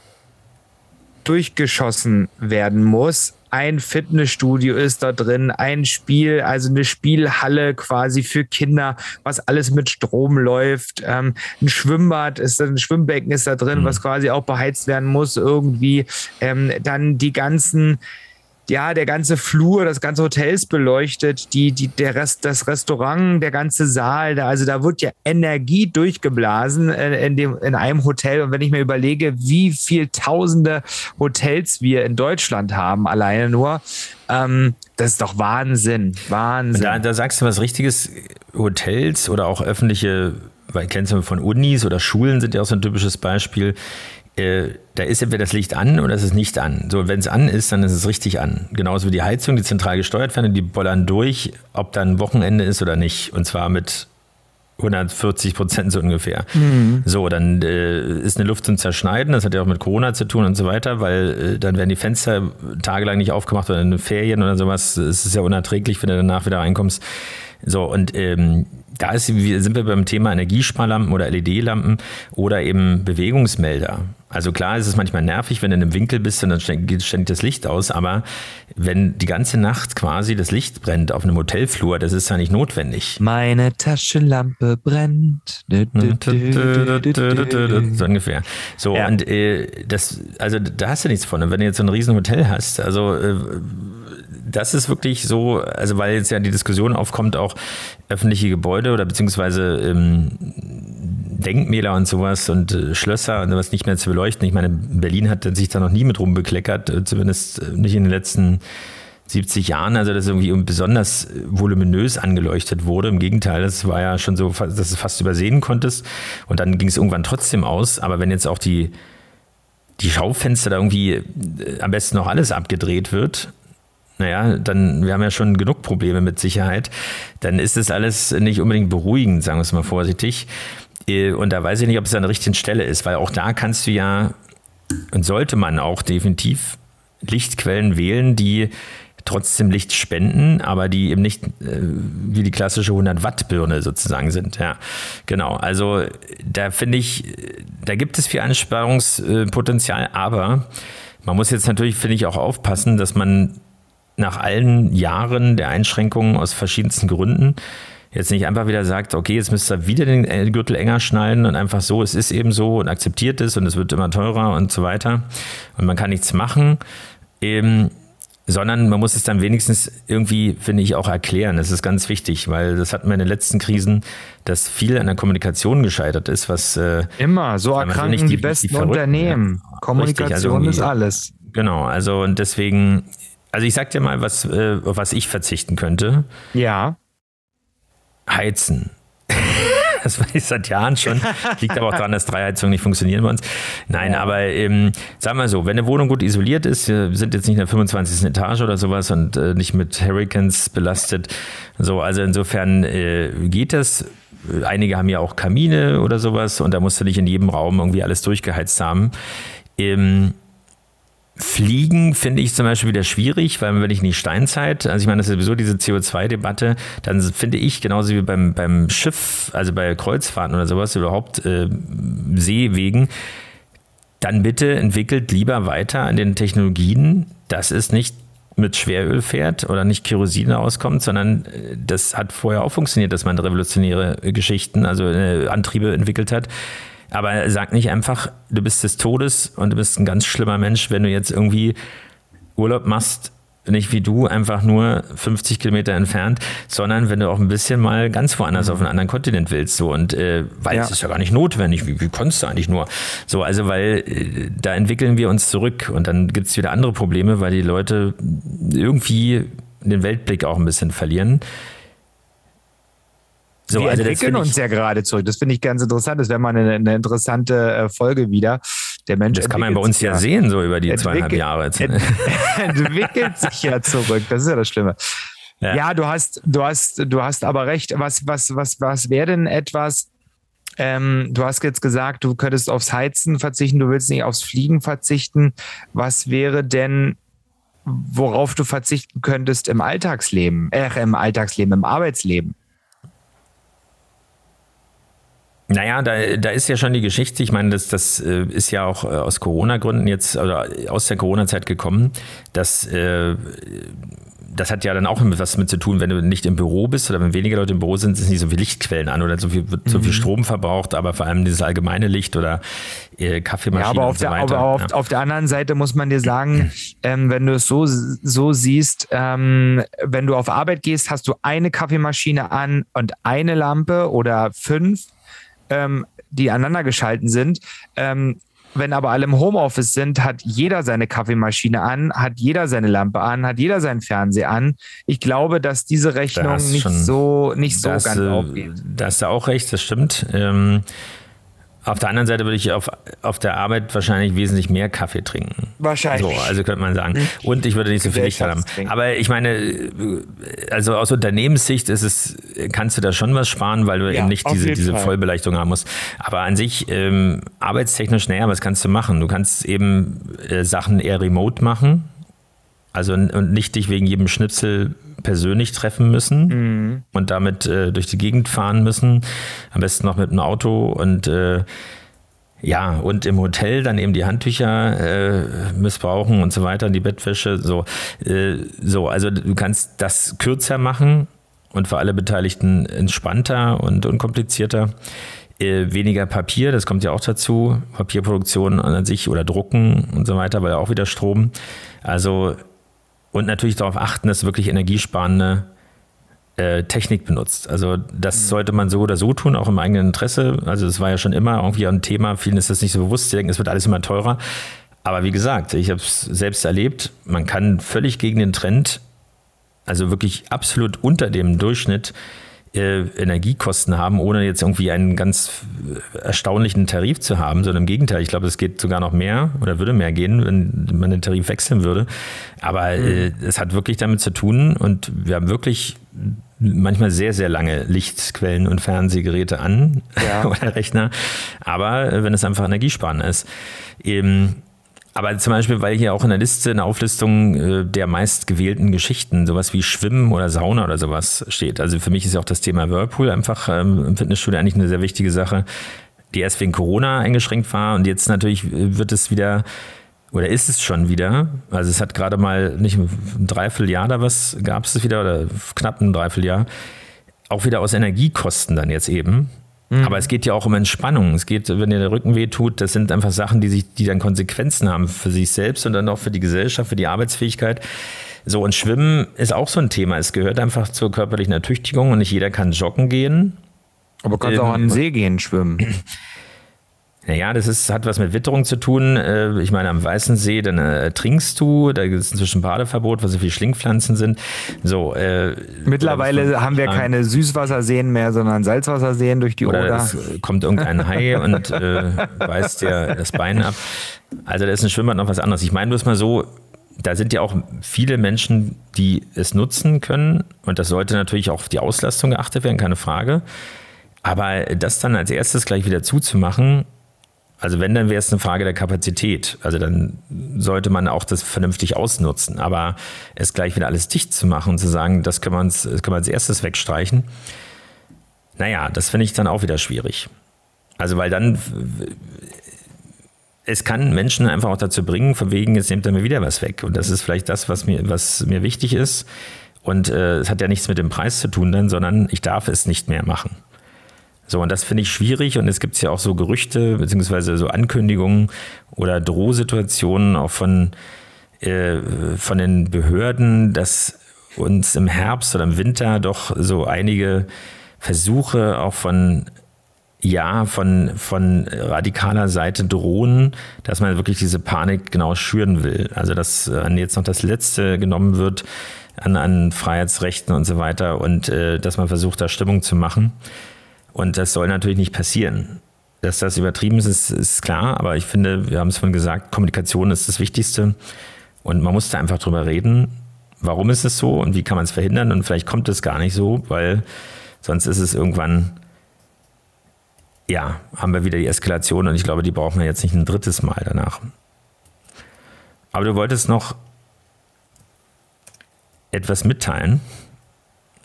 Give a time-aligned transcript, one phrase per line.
[1.24, 8.46] durchgeschossen werden muss ein Fitnessstudio ist da drin, ein Spiel, also eine Spielhalle quasi für
[8.46, 11.04] Kinder, was alles mit Strom läuft.
[11.06, 13.86] Ähm, ein Schwimmbad ist da, ein Schwimmbecken ist da drin, mhm.
[13.86, 16.06] was quasi auch beheizt werden muss irgendwie.
[16.40, 18.00] Ähm, dann die ganzen
[18.72, 23.44] ja, der ganze Flur, das ganze Hotel ist beleuchtet, die, die, der Rest, das Restaurant,
[23.44, 27.76] der ganze Saal, da, also da wird ja Energie durchgeblasen in, äh, in, dem, in
[27.76, 28.42] einem Hotel.
[28.42, 30.84] Und wenn ich mir überlege, wie viel tausende
[31.20, 33.82] Hotels wir in Deutschland haben, alleine nur,
[34.30, 36.14] ähm, das ist doch Wahnsinn.
[36.30, 36.82] Wahnsinn.
[36.82, 38.10] Da, da sagst du was Richtiges.
[38.54, 40.36] Hotels oder auch öffentliche,
[40.68, 43.76] weil kennst du von Unis oder Schulen sind ja auch so ein typisches Beispiel
[44.36, 46.88] äh, da ist entweder das Licht an oder es ist nicht an.
[46.90, 48.70] So, wenn es an ist, dann ist es richtig an.
[48.72, 52.82] Genauso wie die Heizung, die zentral gesteuert werden, die bollern durch, ob dann Wochenende ist
[52.82, 53.34] oder nicht.
[53.34, 54.08] Und zwar mit
[54.78, 56.46] 140 Prozent so ungefähr.
[56.54, 57.04] Mhm.
[57.06, 60.26] So, dann äh, ist eine Luft zum Zerschneiden, das hat ja auch mit Corona zu
[60.26, 63.98] tun und so weiter, weil äh, dann werden die Fenster tagelang nicht aufgemacht oder in
[64.00, 64.98] Ferien oder sowas.
[64.98, 67.04] Es ist ja unerträglich, wenn du danach wieder reinkommst.
[67.64, 68.66] So, und ähm,
[69.02, 71.98] da ist, sind wir beim Thema Energiesparlampen oder LED-Lampen
[72.32, 74.06] oder eben Bewegungsmelder.
[74.30, 77.04] Also klar ist es manchmal nervig, wenn du in einem Winkel bist und dann geht
[77.04, 78.24] ständig das Licht aus, aber
[78.76, 82.52] wenn die ganze Nacht quasi das Licht brennt auf einem Hotelflur, das ist ja nicht
[82.52, 83.18] notwendig.
[83.20, 85.64] Meine Taschenlampe brennt.
[87.98, 88.44] So ungefähr.
[88.78, 89.08] So, ja.
[89.08, 91.44] und äh, das, also da hast du nichts von.
[91.44, 93.36] Und wenn du jetzt so ein riesen Hotel hast, also äh,
[94.52, 97.56] das ist wirklich so, also weil jetzt ja die Diskussion aufkommt, auch
[98.10, 103.98] öffentliche Gebäude oder beziehungsweise ähm, Denkmäler und sowas und äh, Schlösser und sowas nicht mehr
[103.98, 104.48] zu beleuchten.
[104.48, 108.04] Ich meine, Berlin hat sich da noch nie mit rumbekleckert, äh, zumindest äh, nicht in
[108.04, 108.60] den letzten
[109.28, 113.08] 70 Jahren, also dass irgendwie besonders voluminös angeleuchtet wurde.
[113.08, 116.06] Im Gegenteil, das war ja schon so, dass du es fast übersehen konntest.
[116.48, 118.00] Und dann ging es irgendwann trotzdem aus.
[118.00, 118.92] Aber wenn jetzt auch die,
[120.02, 121.24] die Schaufenster da irgendwie
[121.80, 123.54] am besten noch alles abgedreht wird,
[124.22, 126.90] naja, dann, wir haben ja schon genug Probleme mit Sicherheit,
[127.42, 130.48] dann ist das alles nicht unbedingt beruhigend, sagen wir es mal vorsichtig.
[131.08, 133.32] Äh, und da weiß ich nicht, ob es an der richtigen Stelle ist, weil auch
[133.32, 134.34] da kannst du ja
[135.12, 136.78] und sollte man auch definitiv
[137.22, 138.70] Lichtquellen wählen, die
[139.26, 144.32] trotzdem Licht spenden, aber die eben nicht äh, wie die klassische 100 Watt Birne sozusagen
[144.32, 144.58] sind.
[144.58, 144.78] Ja,
[145.26, 145.56] genau.
[145.56, 146.04] Also
[146.44, 147.36] da finde ich,
[147.86, 150.68] da gibt es viel Einsparungspotenzial, aber
[151.24, 153.60] man muss jetzt natürlich, finde ich, auch aufpassen, dass man
[154.22, 157.56] nach allen Jahren der Einschränkungen aus verschiedensten Gründen
[158.14, 161.46] jetzt nicht einfach wieder sagt, okay, jetzt müsst ihr wieder den äh, Gürtel enger schnallen
[161.46, 164.54] und einfach so, es ist eben so und akzeptiert es und es wird immer teurer
[164.56, 165.24] und so weiter
[165.78, 166.78] und man kann nichts machen,
[167.40, 167.90] eben,
[168.48, 171.56] sondern man muss es dann wenigstens irgendwie, finde ich, auch erklären.
[171.56, 174.02] Das ist ganz wichtig, weil das hatten wir in den letzten Krisen,
[174.44, 178.68] dass viel an der Kommunikation gescheitert ist, was äh, immer so erkranken die, die, besten
[178.68, 179.62] die Unternehmen.
[179.64, 179.78] Ja.
[179.80, 181.34] Kommunikation Richtig, also ist alles.
[181.54, 183.04] Genau, also und deswegen
[183.52, 186.24] also ich sag dir mal, was, äh, auf was ich verzichten könnte.
[186.54, 186.98] Ja.
[188.30, 188.92] Heizen.
[190.04, 191.22] Das weiß ich seit Jahren schon.
[191.60, 193.42] Liegt aber auch daran, dass drei Heizungen nicht funktionieren bei uns.
[193.88, 194.20] Nein, ja.
[194.20, 197.54] aber ähm, sagen wir so, wenn eine Wohnung gut isoliert ist, wir sind jetzt nicht
[197.54, 198.26] in der 25.
[198.26, 201.28] Etage oder sowas und äh, nicht mit Hurricanes belastet.
[201.78, 204.06] So, also insofern äh, geht das.
[204.64, 207.78] Einige haben ja auch Kamine oder sowas und da musst du nicht in jedem Raum
[207.78, 209.12] irgendwie alles durchgeheizt haben.
[209.78, 210.34] Ähm,
[211.44, 215.08] Fliegen finde ich zum Beispiel wieder schwierig, weil wenn ich in die Steinzeit, also ich
[215.08, 219.74] meine, das ist sowieso diese CO2-Debatte, dann finde ich genauso wie beim, beim Schiff, also
[219.74, 221.68] bei Kreuzfahrten oder sowas, überhaupt äh,
[222.36, 223.10] Seewegen,
[224.20, 228.16] dann bitte entwickelt lieber weiter an den Technologien, dass es nicht
[228.56, 233.26] mit Schweröl fährt oder nicht Kerosin auskommt, sondern äh, das hat vorher auch funktioniert, dass
[233.26, 236.48] man revolutionäre Geschichten, also äh, Antriebe entwickelt hat
[237.12, 240.90] aber sag nicht einfach, du bist des Todes und du bist ein ganz schlimmer Mensch,
[240.90, 241.76] wenn du jetzt irgendwie
[242.56, 243.32] Urlaub machst,
[243.70, 248.10] nicht wie du, einfach nur 50 Kilometer entfernt, sondern wenn du auch ein bisschen mal
[248.10, 248.74] ganz woanders mhm.
[248.74, 249.78] auf einen anderen Kontinent willst.
[249.78, 250.84] So und äh, weil ja.
[250.84, 251.86] es ist ja gar nicht notwendig.
[251.86, 252.88] Wie, wie konntest du eigentlich nur?
[253.28, 256.94] So, also weil äh, da entwickeln wir uns zurück und dann gibt es wieder andere
[256.94, 258.16] Probleme, weil die Leute
[258.72, 259.46] irgendwie
[259.82, 261.42] den Weltblick auch ein bisschen verlieren.
[263.72, 265.26] So, wir also entwickeln uns ja gerade zurück.
[265.26, 266.20] Das finde ich ganz interessant.
[266.20, 268.60] Das wäre mal eine, eine interessante äh, Folge wieder.
[269.08, 271.66] Der Mensch das kann man bei uns ja sehen, so über die zweieinhalb Jahre.
[271.66, 271.80] Ent
[272.58, 274.24] entwickelt sich ja zurück.
[274.30, 274.96] Das ist ja das Schlimme.
[275.60, 275.76] Ja.
[275.76, 277.94] ja, du hast, du hast, du hast aber recht.
[277.98, 280.10] Was, was, was, was wäre denn etwas,
[280.78, 284.82] ähm, du hast jetzt gesagt, du könntest aufs Heizen verzichten, du willst nicht aufs Fliegen
[284.82, 285.54] verzichten.
[285.94, 287.18] Was wäre denn,
[287.86, 292.56] worauf du verzichten könntest im Alltagsleben, äh, im Alltagsleben, im Arbeitsleben?
[295.72, 298.86] Naja, da, da ist ja schon die Geschichte, ich meine, das, das äh, ist ja
[298.86, 302.12] auch äh, aus Corona-Gründen jetzt, oder aus der Corona-Zeit gekommen,
[302.54, 303.36] dass äh,
[304.56, 307.10] das hat ja dann auch was mit zu tun, wenn du nicht im Büro bist
[307.10, 309.50] oder wenn weniger Leute im Büro sind, sind nicht so viele Lichtquellen an oder so
[309.50, 310.14] viel, wird so viel mhm.
[310.14, 312.62] Strom verbraucht, aber vor allem dieses allgemeine Licht oder
[313.18, 314.58] äh, Kaffeemaschine ja, aber auf so der, weiter.
[314.58, 314.88] Aber auf, ja.
[314.96, 316.72] auf, der anderen Seite muss man dir sagen,
[317.04, 321.36] ähm, wenn du es so, so siehst, ähm, wenn du auf Arbeit gehst, hast du
[321.42, 325.06] eine Kaffeemaschine an und eine Lampe oder fünf
[325.72, 327.60] ähm, die aneinander geschalten sind.
[327.96, 328.40] Ähm,
[328.74, 333.20] wenn aber alle im Homeoffice sind, hat jeder seine Kaffeemaschine an, hat jeder seine Lampe
[333.20, 334.76] an, hat jeder seinen Fernseher an.
[335.06, 338.72] Ich glaube, dass diese Rechnung nicht schon, so nicht so ganz äh, aufgeht.
[338.96, 340.26] Da hast du auch recht, das stimmt.
[340.32, 340.84] Ähm,
[341.84, 342.90] Auf der anderen Seite würde ich auf,
[343.24, 345.74] auf der Arbeit wahrscheinlich wesentlich mehr Kaffee trinken.
[345.80, 346.36] Wahrscheinlich.
[346.36, 347.28] So, also könnte man sagen.
[347.44, 348.64] Und ich würde nicht so viel Licht haben.
[348.88, 349.90] Aber ich meine,
[350.70, 352.38] also aus Unternehmenssicht ist es,
[352.72, 355.70] kannst du da schon was sparen, weil du ja, eben nicht diese, diese Vollbeleuchtung haben
[355.70, 355.88] musst.
[356.20, 359.20] Aber an sich, ähm, arbeitstechnisch, naja, was kannst du machen?
[359.20, 362.04] Du kannst eben äh, Sachen eher remote machen.
[362.94, 367.04] Also und nicht dich wegen jedem Schnipsel persönlich treffen müssen mhm.
[367.14, 369.22] und damit äh, durch die Gegend fahren müssen.
[369.72, 371.64] Am besten noch mit einem Auto und äh,
[372.62, 377.58] ja, und im Hotel dann eben die Handtücher äh, missbrauchen und so weiter, die Bettwäsche.
[377.58, 377.86] So,
[378.24, 381.28] äh, so, also du kannst das kürzer machen
[381.72, 384.90] und für alle Beteiligten entspannter und unkomplizierter.
[385.60, 387.82] Äh, weniger Papier, das kommt ja auch dazu.
[387.94, 391.52] Papierproduktion an sich oder Drucken und so weiter, weil ja auch wieder Strom.
[392.04, 392.56] Also
[393.32, 395.66] und natürlich darauf achten, dass wirklich energiesparende
[396.58, 397.70] äh, Technik benutzt.
[397.70, 398.48] Also das mhm.
[398.48, 400.58] sollte man so oder so tun, auch im eigenen Interesse.
[400.66, 402.36] Also das war ja schon immer irgendwie ein Thema.
[402.36, 403.30] Vielen ist das nicht so bewusst.
[403.30, 404.38] Sie denken, es wird alles immer teurer.
[405.04, 407.12] Aber wie gesagt, ich habe es selbst erlebt.
[407.26, 409.02] Man kann völlig gegen den Trend,
[409.86, 412.14] also wirklich absolut unter dem Durchschnitt
[412.74, 415.64] äh, Energiekosten haben, ohne jetzt irgendwie einen ganz
[416.14, 419.78] erstaunlichen Tarif zu haben, sondern im Gegenteil, ich glaube, es geht sogar noch mehr oder
[419.80, 422.06] würde mehr gehen, wenn man den Tarif wechseln würde.
[422.62, 423.06] Aber mhm.
[423.06, 425.98] äh, es hat wirklich damit zu tun und wir haben wirklich
[426.60, 430.46] manchmal sehr, sehr lange Lichtquellen und Fernsehgeräte an ja.
[430.46, 431.10] oder Rechner.
[431.60, 433.48] Aber äh, wenn es einfach Energiesparen ist.
[434.04, 434.64] Eben,
[435.14, 439.46] aber zum Beispiel, weil hier auch in der Liste eine Auflistung äh, der meistgewählten Geschichten,
[439.46, 441.82] sowas wie Schwimmen oder Sauna oder sowas steht.
[441.82, 444.88] Also für mich ist ja auch das Thema Whirlpool einfach ähm, im Fitnessstudio eigentlich eine
[444.88, 445.66] sehr wichtige Sache,
[446.34, 449.64] die erst wegen Corona eingeschränkt war und jetzt natürlich äh, wird es wieder
[450.32, 451.50] oder ist es schon wieder?
[451.72, 455.46] Also es hat gerade mal nicht ein Dreivierteljahr da was gab es wieder oder
[455.76, 456.66] knapp ein Dreivierteljahr.
[457.50, 459.50] Auch wieder aus Energiekosten dann jetzt eben.
[459.92, 460.06] Mhm.
[460.06, 461.34] Aber es geht ja auch um Entspannung.
[461.34, 464.06] Es geht, wenn dir der Rücken weh tut, das sind einfach Sachen, die sich, die
[464.06, 467.82] dann Konsequenzen haben für sich selbst und dann auch für die Gesellschaft, für die Arbeitsfähigkeit.
[468.46, 470.18] So, und Schwimmen ist auch so ein Thema.
[470.18, 473.58] Es gehört einfach zur körperlichen Ertüchtigung und nicht jeder kann joggen gehen.
[474.24, 475.78] Aber kannst ähm, auch an den See gehen, schwimmen.
[477.28, 479.16] Naja, das ist, hat was mit Witterung zu tun.
[479.16, 483.22] Äh, ich meine, am Weißen See, dann äh, trinkst du, da gibt es inzwischen Badeverbot,
[483.22, 484.40] weil so viele Schlingpflanzen sind.
[484.84, 485.56] So, äh,
[485.86, 489.96] Mittlerweile haben wir keine Süßwasserseen mehr, sondern Salzwasserseen durch die oder Oder.
[489.98, 493.76] Es kommt irgendein Hai und äh, beißt dir das Bein ab.
[494.46, 495.62] Also da ist ein Schwimmbad noch was anderes.
[495.62, 496.46] Ich meine bloß mal so,
[496.98, 500.44] da sind ja auch viele Menschen, die es nutzen können.
[500.66, 503.44] Und das sollte natürlich auch auf die Auslastung geachtet werden, keine Frage.
[504.24, 506.86] Aber das dann als erstes gleich wieder zuzumachen,
[507.62, 509.60] also wenn, dann wäre es eine Frage der Kapazität.
[509.62, 510.18] Also dann
[510.58, 512.60] sollte man auch das vernünftig ausnutzen.
[512.60, 512.96] Aber
[513.36, 516.64] es gleich wieder alles dicht zu machen und zu sagen, das können wir, als erstes
[516.64, 517.24] wegstreichen,
[518.58, 520.28] naja, das finde ich dann auch wieder schwierig.
[520.98, 521.60] Also weil dann,
[523.66, 526.64] es kann Menschen einfach auch dazu bringen, von wegen, jetzt nimmt er mir wieder was
[526.64, 526.84] weg.
[526.84, 529.28] Und das ist vielleicht das, was mir, was mir wichtig ist.
[529.84, 532.68] Und äh, es hat ja nichts mit dem Preis zu tun dann, sondern ich darf
[532.68, 533.52] es nicht mehr machen.
[534.52, 537.68] So, und das finde ich schwierig und es gibt ja auch so Gerüchte beziehungsweise so
[537.68, 538.50] Ankündigungen
[538.92, 540.92] oder Drohsituationen auch von,
[541.62, 542.00] äh,
[542.36, 544.20] von den Behörden, dass
[544.58, 547.48] uns im Herbst oder im Winter doch so einige
[547.98, 549.46] Versuche auch von
[550.20, 556.12] ja, von, von radikaler Seite drohen, dass man wirklich diese Panik genau schüren will.
[556.14, 558.64] Also, dass jetzt noch das Letzte genommen wird
[559.16, 563.32] an, an Freiheitsrechten und so weiter und äh, dass man versucht, da Stimmung zu machen.
[564.14, 565.80] Und das soll natürlich nicht passieren.
[566.22, 570.12] Dass das übertrieben ist, ist, klar, aber ich finde, wir haben es vorhin gesagt, Kommunikation
[570.12, 570.96] ist das Wichtigste.
[571.64, 573.08] Und man muss da einfach drüber reden,
[573.60, 575.32] warum ist es so und wie kann man es verhindern.
[575.32, 577.04] Und vielleicht kommt es gar nicht so, weil
[577.62, 578.80] sonst ist es irgendwann,
[580.48, 583.26] ja, haben wir wieder die Eskalation und ich glaube, die brauchen wir jetzt nicht ein
[583.26, 584.22] drittes Mal danach.
[585.92, 586.76] Aber du wolltest noch
[589.12, 590.02] etwas mitteilen.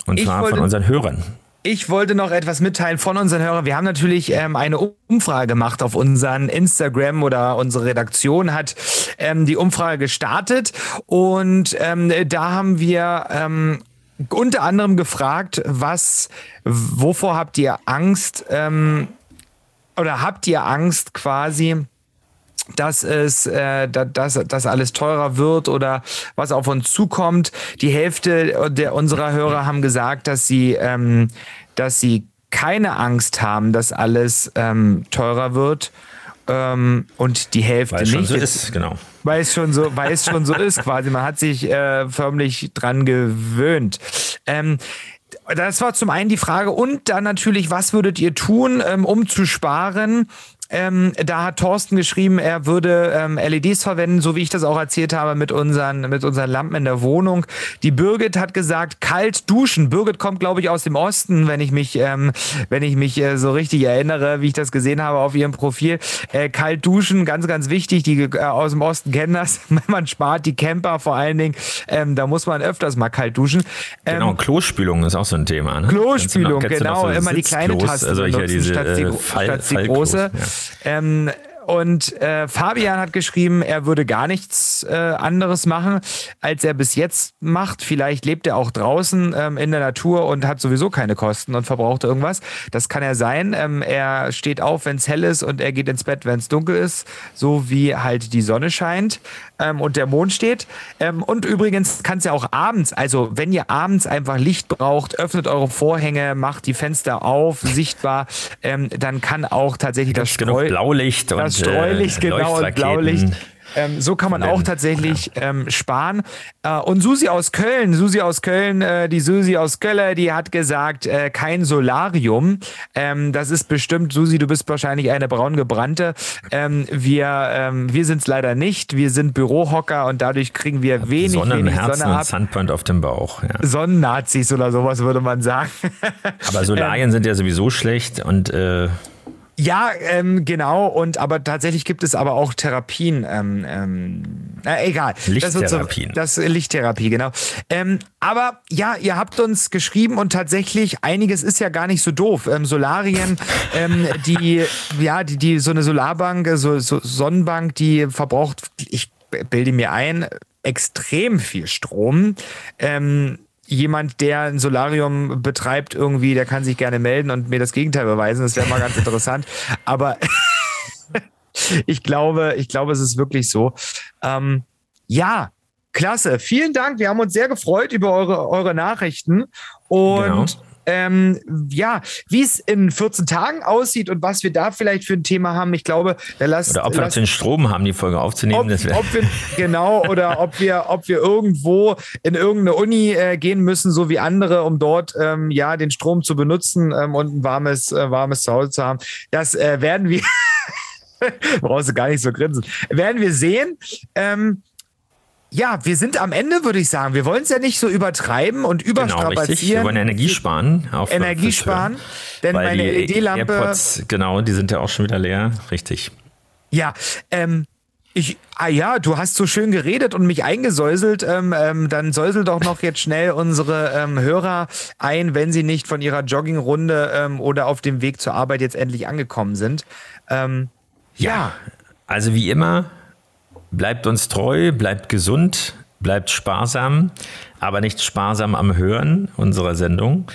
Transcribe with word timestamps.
Und 0.07 0.21
zwar 0.21 0.47
von 0.47 0.61
unseren 0.61 0.87
Hörern. 0.87 1.23
Ich 1.69 1.89
wollte 1.89 2.15
noch 2.15 2.31
etwas 2.31 2.61
mitteilen 2.61 2.97
von 2.97 3.17
unseren 3.17 3.43
Hörern. 3.43 3.65
Wir 3.65 3.75
haben 3.75 3.85
natürlich 3.85 4.31
ähm, 4.31 4.55
eine 4.55 4.79
Umfrage 4.79 5.49
gemacht 5.49 5.83
auf 5.83 5.97
unseren 5.97 6.49
Instagram 6.49 7.25
oder 7.25 7.57
unsere 7.57 7.87
Redaktion 7.87 8.55
hat 8.55 8.77
ähm, 9.19 9.47
die 9.47 9.57
Umfrage 9.57 9.99
gestartet 9.99 10.73
und 11.07 11.77
ähm, 11.81 12.13
da 12.29 12.53
haben 12.53 12.79
wir 12.79 13.27
ähm, 13.31 13.83
unter 14.29 14.63
anderem 14.63 14.97
gefragt, 14.97 15.61
was, 15.65 16.29
wovor 16.63 17.35
habt 17.35 17.59
ihr 17.59 17.81
Angst 17.85 18.45
ähm, 18.49 19.09
oder 19.97 20.23
habt 20.23 20.47
ihr 20.47 20.65
Angst 20.65 21.15
quasi? 21.15 21.85
Dass 22.75 23.05
es, 23.05 23.47
äh, 23.47 23.89
dass, 23.89 24.35
dass 24.35 24.67
alles 24.67 24.93
teurer 24.93 25.37
wird 25.37 25.69
oder 25.69 26.03
was 26.35 26.51
auf 26.53 26.67
uns 26.67 26.93
zukommt. 26.93 27.53
Die 27.81 27.91
Hälfte 27.91 28.71
der 28.71 28.95
unserer 28.95 29.33
Hörer 29.33 29.67
haben 29.67 29.83
gesagt, 29.83 30.27
dass 30.27 30.47
sie, 30.47 30.73
ähm, 30.75 31.29
dass 31.77 32.01
sie 32.01 32.27
keine 32.51 32.97
Angst 32.97 33.43
haben, 33.43 33.73
dass 33.73 33.93
alles 33.93 34.51
ähm, 34.55 35.05
teurer 35.11 35.55
wird. 35.55 35.93
Ähm, 36.49 37.07
und 37.17 37.55
die 37.55 37.63
Hälfte 37.63 37.97
weil 37.97 38.03
es 38.05 38.13
nicht. 38.13 38.29
Schon 38.29 38.39
so 38.39 38.43
ist, 38.43 38.73
genau. 38.73 38.97
Weil 39.25 39.41
es 39.41 39.53
schon 39.53 39.73
so, 39.73 39.97
weil 39.97 40.13
es 40.13 40.25
schon 40.25 40.47
so 40.47 40.55
ist, 40.55 40.83
quasi. 40.83 41.11
Man 41.11 41.23
hat 41.23 41.39
sich 41.39 41.69
äh, 41.69 42.09
förmlich 42.09 42.71
dran 42.73 43.05
gewöhnt. 43.05 43.99
Ähm, 44.47 44.79
das 45.55 45.81
war 45.81 45.95
zum 45.95 46.11
einen 46.11 46.29
die 46.29 46.37
Frage 46.37 46.71
und 46.71 47.09
dann 47.09 47.25
natürlich, 47.25 47.71
was 47.71 47.93
würdet 47.93 48.19
ihr 48.19 48.35
tun, 48.35 48.83
ähm, 48.85 49.05
um 49.05 49.29
zu 49.29 49.45
sparen? 49.45 50.29
Ähm, 50.71 51.13
da 51.25 51.45
hat 51.45 51.59
Thorsten 51.59 51.97
geschrieben, 51.97 52.39
er 52.39 52.67
würde 52.67 53.13
ähm, 53.17 53.39
LEDs 53.39 53.83
verwenden, 53.83 54.21
so 54.21 54.35
wie 54.35 54.43
ich 54.43 54.49
das 54.49 54.65
auch 54.65 54.79
erzählt 54.79 55.13
habe 55.13 55.35
mit 55.35 55.53
unseren, 55.53 56.01
mit 56.09 56.25
unseren 56.25 56.51
Lampen 56.51 56.77
in 56.77 56.85
der 56.85 57.03
Wohnung. 57.03 57.47
Die 57.83 57.91
Birgit 57.91 58.37
hat 58.37 58.53
gesagt, 58.53 59.01
kalt 59.01 59.49
duschen. 59.49 59.91
Birgit 59.91 60.19
kommt, 60.19 60.41
glaube 60.41 60.61
ich, 60.61 60.69
aus 60.69 60.83
dem 60.83 60.97
Osten, 60.97 61.47
wenn 61.47 61.61
ich 61.61 61.71
mich, 61.71 61.97
ähm, 61.97 62.33
wenn 62.69 62.83
ich 62.83 62.97
mich 62.97 63.19
äh, 63.19 63.37
so 63.37 63.53
richtig 63.53 63.85
erinnere, 63.85 64.41
wie 64.41 64.49
ich 64.49 64.53
das 64.55 64.73
gesehen 64.73 65.01
habe 65.01 65.19
auf 65.19 65.35
ihrem 65.35 65.53
Profil. 65.53 65.99
Äh, 66.33 66.49
kalt 66.49 66.85
duschen, 66.85 67.25
ganz, 67.25 67.47
ganz 67.47 67.71
wichtig. 67.71 68.03
Die 68.03 68.23
äh, 68.23 68.39
aus 68.39 68.73
dem 68.73 68.83
Osten 68.83 69.13
kennen 69.13 69.35
das. 69.35 69.61
Wenn 69.69 69.83
man 69.87 70.07
spart, 70.07 70.47
die 70.47 70.57
Camper 70.57 70.99
vor 70.99 71.15
allen 71.15 71.39
Dingen, 71.39 71.55
ähm, 71.89 72.17
da 72.17 72.27
muss 72.27 72.47
man 72.47 72.63
öfters 72.63 72.97
mal 72.97 73.09
kalt 73.09 73.37
duschen. 73.37 73.63
Ähm, 74.05 74.21
genau, 74.21 74.35
Klospülung 74.35 75.05
ist 75.05 75.15
auch 75.15 75.25
so 75.25 75.37
ein 75.37 75.47
Thema. 75.47 75.81
Ne? 75.81 75.89
Klospülung, 75.89 76.61
genau. 76.61 77.03
So 77.03 77.09
immer 77.11 77.33
die 77.33 77.43
kleine 77.43 77.79
Taste 77.79 78.09
also 78.09 78.23
benutzen, 78.23 78.47
diese, 78.49 78.73
statt 78.73 78.99
die, 78.99 79.03
äh, 79.03 79.13
Fall, 79.13 79.45
statt 79.45 79.71
die 79.71 79.87
große. 79.87 80.31
Ja. 80.33 80.45
Ähm, 80.85 81.31
und 81.67 82.21
äh, 82.23 82.47
Fabian 82.47 83.01
hat 83.01 83.13
geschrieben, 83.13 83.61
er 83.61 83.87
würde 83.87 84.07
gar 84.07 84.29
nichts 84.29 84.85
äh, 84.89 84.95
anderes 84.95 85.67
machen, 85.67 86.01
als 86.41 86.63
er 86.63 86.75
bis 86.75 86.95
jetzt 86.95 87.35
macht. 87.41 87.83
Vielleicht 87.83 88.25
lebt 88.25 88.47
er 88.47 88.57
auch 88.57 88.71
draußen 88.71 89.35
ähm, 89.37 89.57
in 89.57 89.73
der 89.73 89.81
Natur 89.81 90.27
und 90.27 90.47
hat 90.47 90.61
sowieso 90.61 90.91
keine 90.91 91.17
Kosten 91.17 91.57
und 91.57 91.65
verbraucht 91.65 92.05
irgendwas. 92.05 92.41
Das 92.71 92.89
kann 92.89 93.03
er 93.03 93.17
sein. 93.17 93.53
Ähm, 93.53 93.83
er 93.83 94.31
steht 94.31 94.61
auf, 94.61 94.85
wenn 94.85 94.95
es 94.95 95.09
hell 95.09 95.25
ist 95.25 95.43
und 95.43 95.61
er 95.61 95.73
geht 95.73 95.89
ins 95.89 96.05
Bett, 96.05 96.25
wenn 96.25 96.39
es 96.39 96.47
dunkel 96.47 96.77
ist, 96.77 97.09
so 97.35 97.69
wie 97.69 97.97
halt 97.97 98.33
die 98.33 98.43
Sonne 98.43 98.71
scheint 98.71 99.19
ähm, 99.59 99.81
und 99.81 99.97
der 99.97 100.07
Mond 100.07 100.33
steht. 100.33 100.69
Ähm, 101.01 101.25
und 101.25 101.45
übrigens 101.45 102.05
kann 102.05 102.19
es 102.19 102.25
ja 102.25 102.33
auch 102.33 102.53
abends, 102.53 102.93
also 102.93 103.31
wenn 103.33 103.53
ihr 103.53 103.71
abends 103.71 104.07
einfach 104.07 104.39
Licht 104.39 104.69
braucht, 104.69 105.19
öffnet 105.19 105.49
eure 105.49 105.69
Vorhänge, 105.69 106.37
macht 106.37 106.67
die 106.67 106.75
Fenster 106.75 107.25
auf, 107.25 107.61
sichtbar, 107.61 108.29
ähm, 108.63 108.89
dann 108.91 109.21
kann 109.21 109.45
auch 109.45 109.77
tatsächlich 109.77 110.15
das, 110.15 110.29
Streu 110.29 110.69
Blaulicht 110.69 111.33
und 111.33 111.56
Streulicht, 111.59 112.19
äh, 112.19 112.31
genau, 112.31 112.59
und 112.59 112.75
Blaulicht. 112.75 113.29
Ähm, 113.77 114.01
so 114.01 114.17
kann 114.17 114.31
man 114.31 114.43
auch 114.43 114.63
tatsächlich 114.63 115.31
ähm, 115.37 115.69
sparen. 115.69 116.23
Äh, 116.63 116.79
und 116.79 117.01
Susi 117.01 117.29
aus 117.29 117.53
Köln, 117.53 117.95
Susi 117.95 118.21
aus 118.21 118.43
Köln, 118.43 118.81
äh, 118.81 119.09
die 119.09 119.21
Susi 119.21 119.57
aus 119.57 119.81
Köln, 119.81 120.15
die 120.17 120.33
hat 120.33 120.51
gesagt, 120.51 121.07
äh, 121.07 121.31
kein 121.31 121.65
Solarium. 121.65 122.59
Ähm, 122.95 123.33
das 123.33 123.51
ist 123.51 123.65
bestimmt, 123.65 124.13
Susi, 124.13 124.39
du 124.39 124.47
bist 124.47 124.69
wahrscheinlich 124.69 125.11
eine 125.11 125.29
braungebrannte. 125.29 126.15
Ähm, 126.51 126.87
wir 126.91 127.49
ähm, 127.53 127.93
wir 127.93 128.05
sind 128.05 128.19
es 128.19 128.27
leider 128.27 128.55
nicht. 128.55 128.97
Wir 128.97 129.11
sind 129.11 129.35
Bürohocker 129.35 130.07
und 130.07 130.23
dadurch 130.23 130.53
kriegen 130.53 130.83
wir 130.83 131.11
wenig, 131.11 131.33
Sonne 131.33 131.59
wenig 131.59 131.75
Herzen 131.75 132.01
Sonne 132.01 132.13
ab. 132.15 132.21
und 132.21 132.27
Sunburn 132.27 132.71
auf 132.71 132.85
dem 132.85 133.01
Bauch. 133.01 133.43
Ja. 133.43 133.49
Sonnennazis 133.61 134.53
oder 134.53 134.73
sowas 134.73 135.01
würde 135.01 135.21
man 135.21 135.43
sagen. 135.43 135.71
Aber 136.49 136.65
Solarien 136.65 137.11
sind 137.13 137.27
ja 137.27 137.35
sowieso 137.35 137.71
schlecht 137.71 138.25
und 138.25 138.51
äh 138.51 138.89
ja, 139.59 139.91
ähm, 140.01 140.45
genau. 140.45 140.87
Und 140.87 141.19
aber 141.19 141.43
tatsächlich 141.43 141.85
gibt 141.85 142.03
es 142.03 142.15
aber 142.15 142.33
auch 142.33 142.53
Therapien. 142.53 143.27
Ähm, 143.29 143.65
ähm, 143.67 144.23
na, 144.65 144.85
egal. 144.85 145.15
Lichttherapien. 145.27 146.13
Das, 146.15 146.35
so, 146.35 146.43
das 146.43 146.51
Lichttherapie, 146.51 147.11
genau. 147.11 147.31
Ähm, 147.71 147.99
aber 148.21 148.61
ja, 148.71 148.97
ihr 148.97 149.17
habt 149.17 149.41
uns 149.41 149.71
geschrieben 149.71 150.19
und 150.19 150.33
tatsächlich 150.33 151.03
einiges 151.03 151.43
ist 151.43 151.59
ja 151.59 151.71
gar 151.71 151.87
nicht 151.87 152.03
so 152.03 152.13
doof. 152.13 152.47
Ähm, 152.47 152.67
Solarien, 152.67 153.39
ähm, 153.75 154.07
die 154.27 154.65
ja, 155.01 155.25
die 155.25 155.39
die 155.39 155.59
so 155.59 155.71
eine 155.71 155.83
Solarbank, 155.83 156.49
so, 156.55 156.79
so 156.79 157.01
Sonnenbank, 157.03 157.75
die 157.77 158.09
verbraucht, 158.09 158.71
ich 158.91 159.11
bilde 159.51 159.73
mir 159.73 159.93
ein, 159.93 160.27
extrem 160.63 161.39
viel 161.39 161.67
Strom. 161.67 162.35
Ähm, 162.79 163.39
jemand, 163.67 164.21
der 164.21 164.43
ein 164.43 164.59
Solarium 164.59 165.43
betreibt, 165.43 165.95
irgendwie, 165.95 166.35
der 166.35 166.47
kann 166.47 166.65
sich 166.65 166.77
gerne 166.77 166.99
melden 166.99 167.31
und 167.31 167.49
mir 167.49 167.59
das 167.59 167.73
Gegenteil 167.73 168.05
beweisen. 168.05 168.43
Das 168.43 168.57
wäre 168.57 168.67
mal 168.69 168.81
ganz 168.81 168.97
interessant. 168.97 169.47
Aber 169.85 170.19
ich 171.87 172.03
glaube, 172.03 172.55
ich 172.57 172.69
glaube, 172.69 172.93
es 172.93 173.01
ist 173.01 173.17
wirklich 173.17 173.51
so. 173.51 173.75
Ähm, 174.23 174.63
ja, 175.07 175.51
klasse. 175.93 176.39
Vielen 176.39 176.73
Dank. 176.73 176.99
Wir 176.99 177.09
haben 177.09 177.21
uns 177.21 177.33
sehr 177.33 177.49
gefreut 177.49 177.93
über 177.93 178.13
eure, 178.13 178.49
eure 178.49 178.75
Nachrichten. 178.75 179.45
Und 179.89 180.25
genau 180.25 180.47
ähm, 180.87 181.41
ja, 181.69 182.01
wie 182.29 182.43
es 182.43 182.59
in 182.59 182.91
14 182.91 183.27
Tagen 183.27 183.63
aussieht 183.63 184.09
und 184.09 184.23
was 184.23 184.43
wir 184.43 184.53
da 184.53 184.71
vielleicht 184.71 185.05
für 185.05 185.15
ein 185.15 185.23
Thema 185.23 185.55
haben. 185.55 185.75
Ich 185.75 185.85
glaube, 185.85 186.17
da 186.39 186.47
lasst 186.47 186.71
Oder 186.71 186.87
ob 186.87 186.95
wir 186.95 187.03
lasst, 187.03 187.17
den 187.17 187.27
Strom 187.27 187.69
haben, 187.71 187.85
die 187.85 187.93
Folge 187.93 188.21
aufzunehmen. 188.21 188.61
Ob, 188.61 188.97
ob 188.97 189.15
wir, 189.15 189.23
genau, 189.57 190.05
oder 190.07 190.41
ob 190.41 190.59
wir, 190.61 190.87
ob 190.89 191.09
wir 191.09 191.19
irgendwo 191.19 191.97
in 192.23 192.35
irgendeine 192.35 192.75
Uni 192.75 193.13
äh, 193.13 193.37
gehen 193.37 193.61
müssen, 193.61 193.91
so 193.91 194.09
wie 194.09 194.19
andere, 194.19 194.63
um 194.63 194.79
dort 194.79 195.15
ähm, 195.21 195.51
ja 195.51 195.77
den 195.77 195.91
Strom 195.91 196.23
zu 196.23 196.37
benutzen 196.37 196.93
ähm, 196.93 197.15
und 197.15 197.39
ein 197.39 197.45
warmes, 197.45 197.93
äh, 197.93 198.11
warmes 198.11 198.43
Zuhause 198.43 198.71
zu 198.71 198.85
haben. 198.85 198.99
Das 199.31 199.55
äh, 199.55 199.81
werden 199.81 200.09
wir. 200.09 200.23
brauchst 201.61 201.89
du 201.89 201.95
gar 201.95 202.09
nicht 202.09 202.23
so 202.23 202.33
grinsen. 202.33 202.65
Werden 202.91 203.21
wir 203.21 203.33
sehen. 203.33 203.79
Ähm, 204.15 204.63
ja, 205.57 205.79
wir 205.85 205.97
sind 205.97 206.21
am 206.21 206.33
Ende, 206.33 206.65
würde 206.65 206.79
ich 206.79 206.91
sagen. 206.91 207.15
Wir 207.15 207.25
wollen 207.25 207.43
es 207.43 207.49
ja 207.49 207.59
nicht 207.59 207.79
so 207.79 207.89
übertreiben 207.89 208.67
und 208.67 208.83
überstrapazieren. 208.83 209.57
Genau. 209.57 209.81
Wir 209.81 209.85
wollen 209.85 209.97
Energie 209.97 210.29
sparen. 210.29 210.89
Auf 210.93 211.11
Energie 211.11 211.51
sparen, 211.51 211.97
denn 212.43 212.53
meine 212.53 212.83
LED-Lampe... 212.83 213.55
AirPods, 213.55 214.03
genau, 214.07 214.43
die 214.43 214.53
sind 214.53 214.71
ja 214.71 214.81
auch 214.81 214.91
schon 214.91 215.07
wieder 215.07 215.19
leer. 215.19 215.53
Richtig. 215.71 216.11
Ja, 216.71 216.93
ähm, 217.31 217.65
ich, 218.13 218.37
ah 218.55 218.69
ja, 218.69 218.99
du 218.99 219.17
hast 219.17 219.35
so 219.35 219.47
schön 219.47 219.73
geredet 219.73 220.15
und 220.15 220.27
mich 220.27 220.45
eingesäuselt. 220.45 221.23
Ähm, 221.23 221.55
ähm, 221.57 221.89
dann 221.89 222.13
säusel 222.13 222.45
doch 222.45 222.61
noch 222.61 222.83
jetzt 222.83 222.99
schnell 222.99 223.31
unsere 223.31 223.93
ähm, 223.95 224.21
Hörer 224.21 224.69
ein, 224.99 225.35
wenn 225.35 225.53
sie 225.53 225.63
nicht 225.63 225.89
von 225.89 226.03
ihrer 226.03 226.21
Joggingrunde 226.21 227.13
ähm, 227.15 227.41
oder 227.41 227.67
auf 227.67 227.81
dem 227.81 228.03
Weg 228.03 228.21
zur 228.21 228.35
Arbeit 228.35 228.61
jetzt 228.61 228.77
endlich 228.77 229.09
angekommen 229.09 229.57
sind. 229.57 229.87
Ähm, 230.29 230.69
ja. 231.17 231.31
ja, 231.31 231.53
also 232.07 232.35
wie 232.35 232.51
immer, 232.51 232.91
Bleibt 233.71 234.07
uns 234.07 234.29
treu, 234.29 234.73
bleibt 234.73 235.09
gesund, 235.09 235.75
bleibt 236.01 236.31
sparsam, 236.31 237.11
aber 237.61 237.81
nicht 237.81 238.03
sparsam 238.03 238.55
am 238.55 238.77
Hören 238.77 239.29
unserer 239.37 239.75
Sendung. 239.75 240.27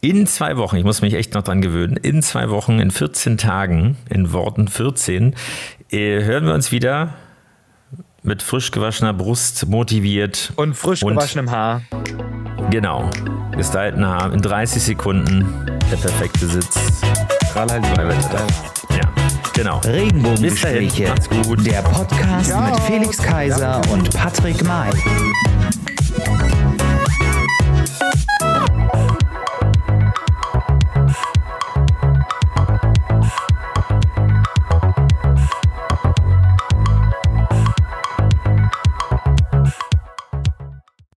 In 0.00 0.26
zwei 0.26 0.56
Wochen, 0.56 0.76
ich 0.76 0.84
muss 0.84 1.02
mich 1.02 1.14
echt 1.14 1.34
noch 1.34 1.42
dran 1.42 1.60
gewöhnen, 1.60 1.96
in 1.96 2.22
zwei 2.22 2.50
Wochen, 2.50 2.78
in 2.78 2.90
14 2.90 3.38
Tagen, 3.38 3.96
in 4.08 4.32
Worten 4.32 4.68
14, 4.68 5.34
äh, 5.90 6.22
hören 6.22 6.46
wir 6.46 6.54
uns 6.54 6.70
wieder 6.70 7.14
mit 8.22 8.42
frisch 8.42 8.72
gewaschener 8.72 9.12
Brust, 9.12 9.66
motiviert. 9.68 10.52
Und 10.56 10.76
frisch 10.76 11.02
und 11.02 11.14
gewaschenem 11.14 11.50
Haar. 11.50 11.82
Genau. 12.70 13.08
Gestylten 13.56 14.04
Haar 14.04 14.32
in 14.32 14.42
30 14.42 14.82
Sekunden. 14.82 15.46
Der 15.90 15.96
perfekte 15.96 16.46
Sitz. 16.46 17.00
Ja. 18.90 19.15
Genau. 19.56 19.78
Regenbogengespräche. 19.78 21.14
Der 21.64 21.82
Podcast 21.82 22.50
ja. 22.50 22.60
mit 22.60 22.80
Felix 22.80 23.16
Kaiser 23.16 23.80
und 23.90 24.12
Patrick 24.14 24.62
May. 24.62 24.90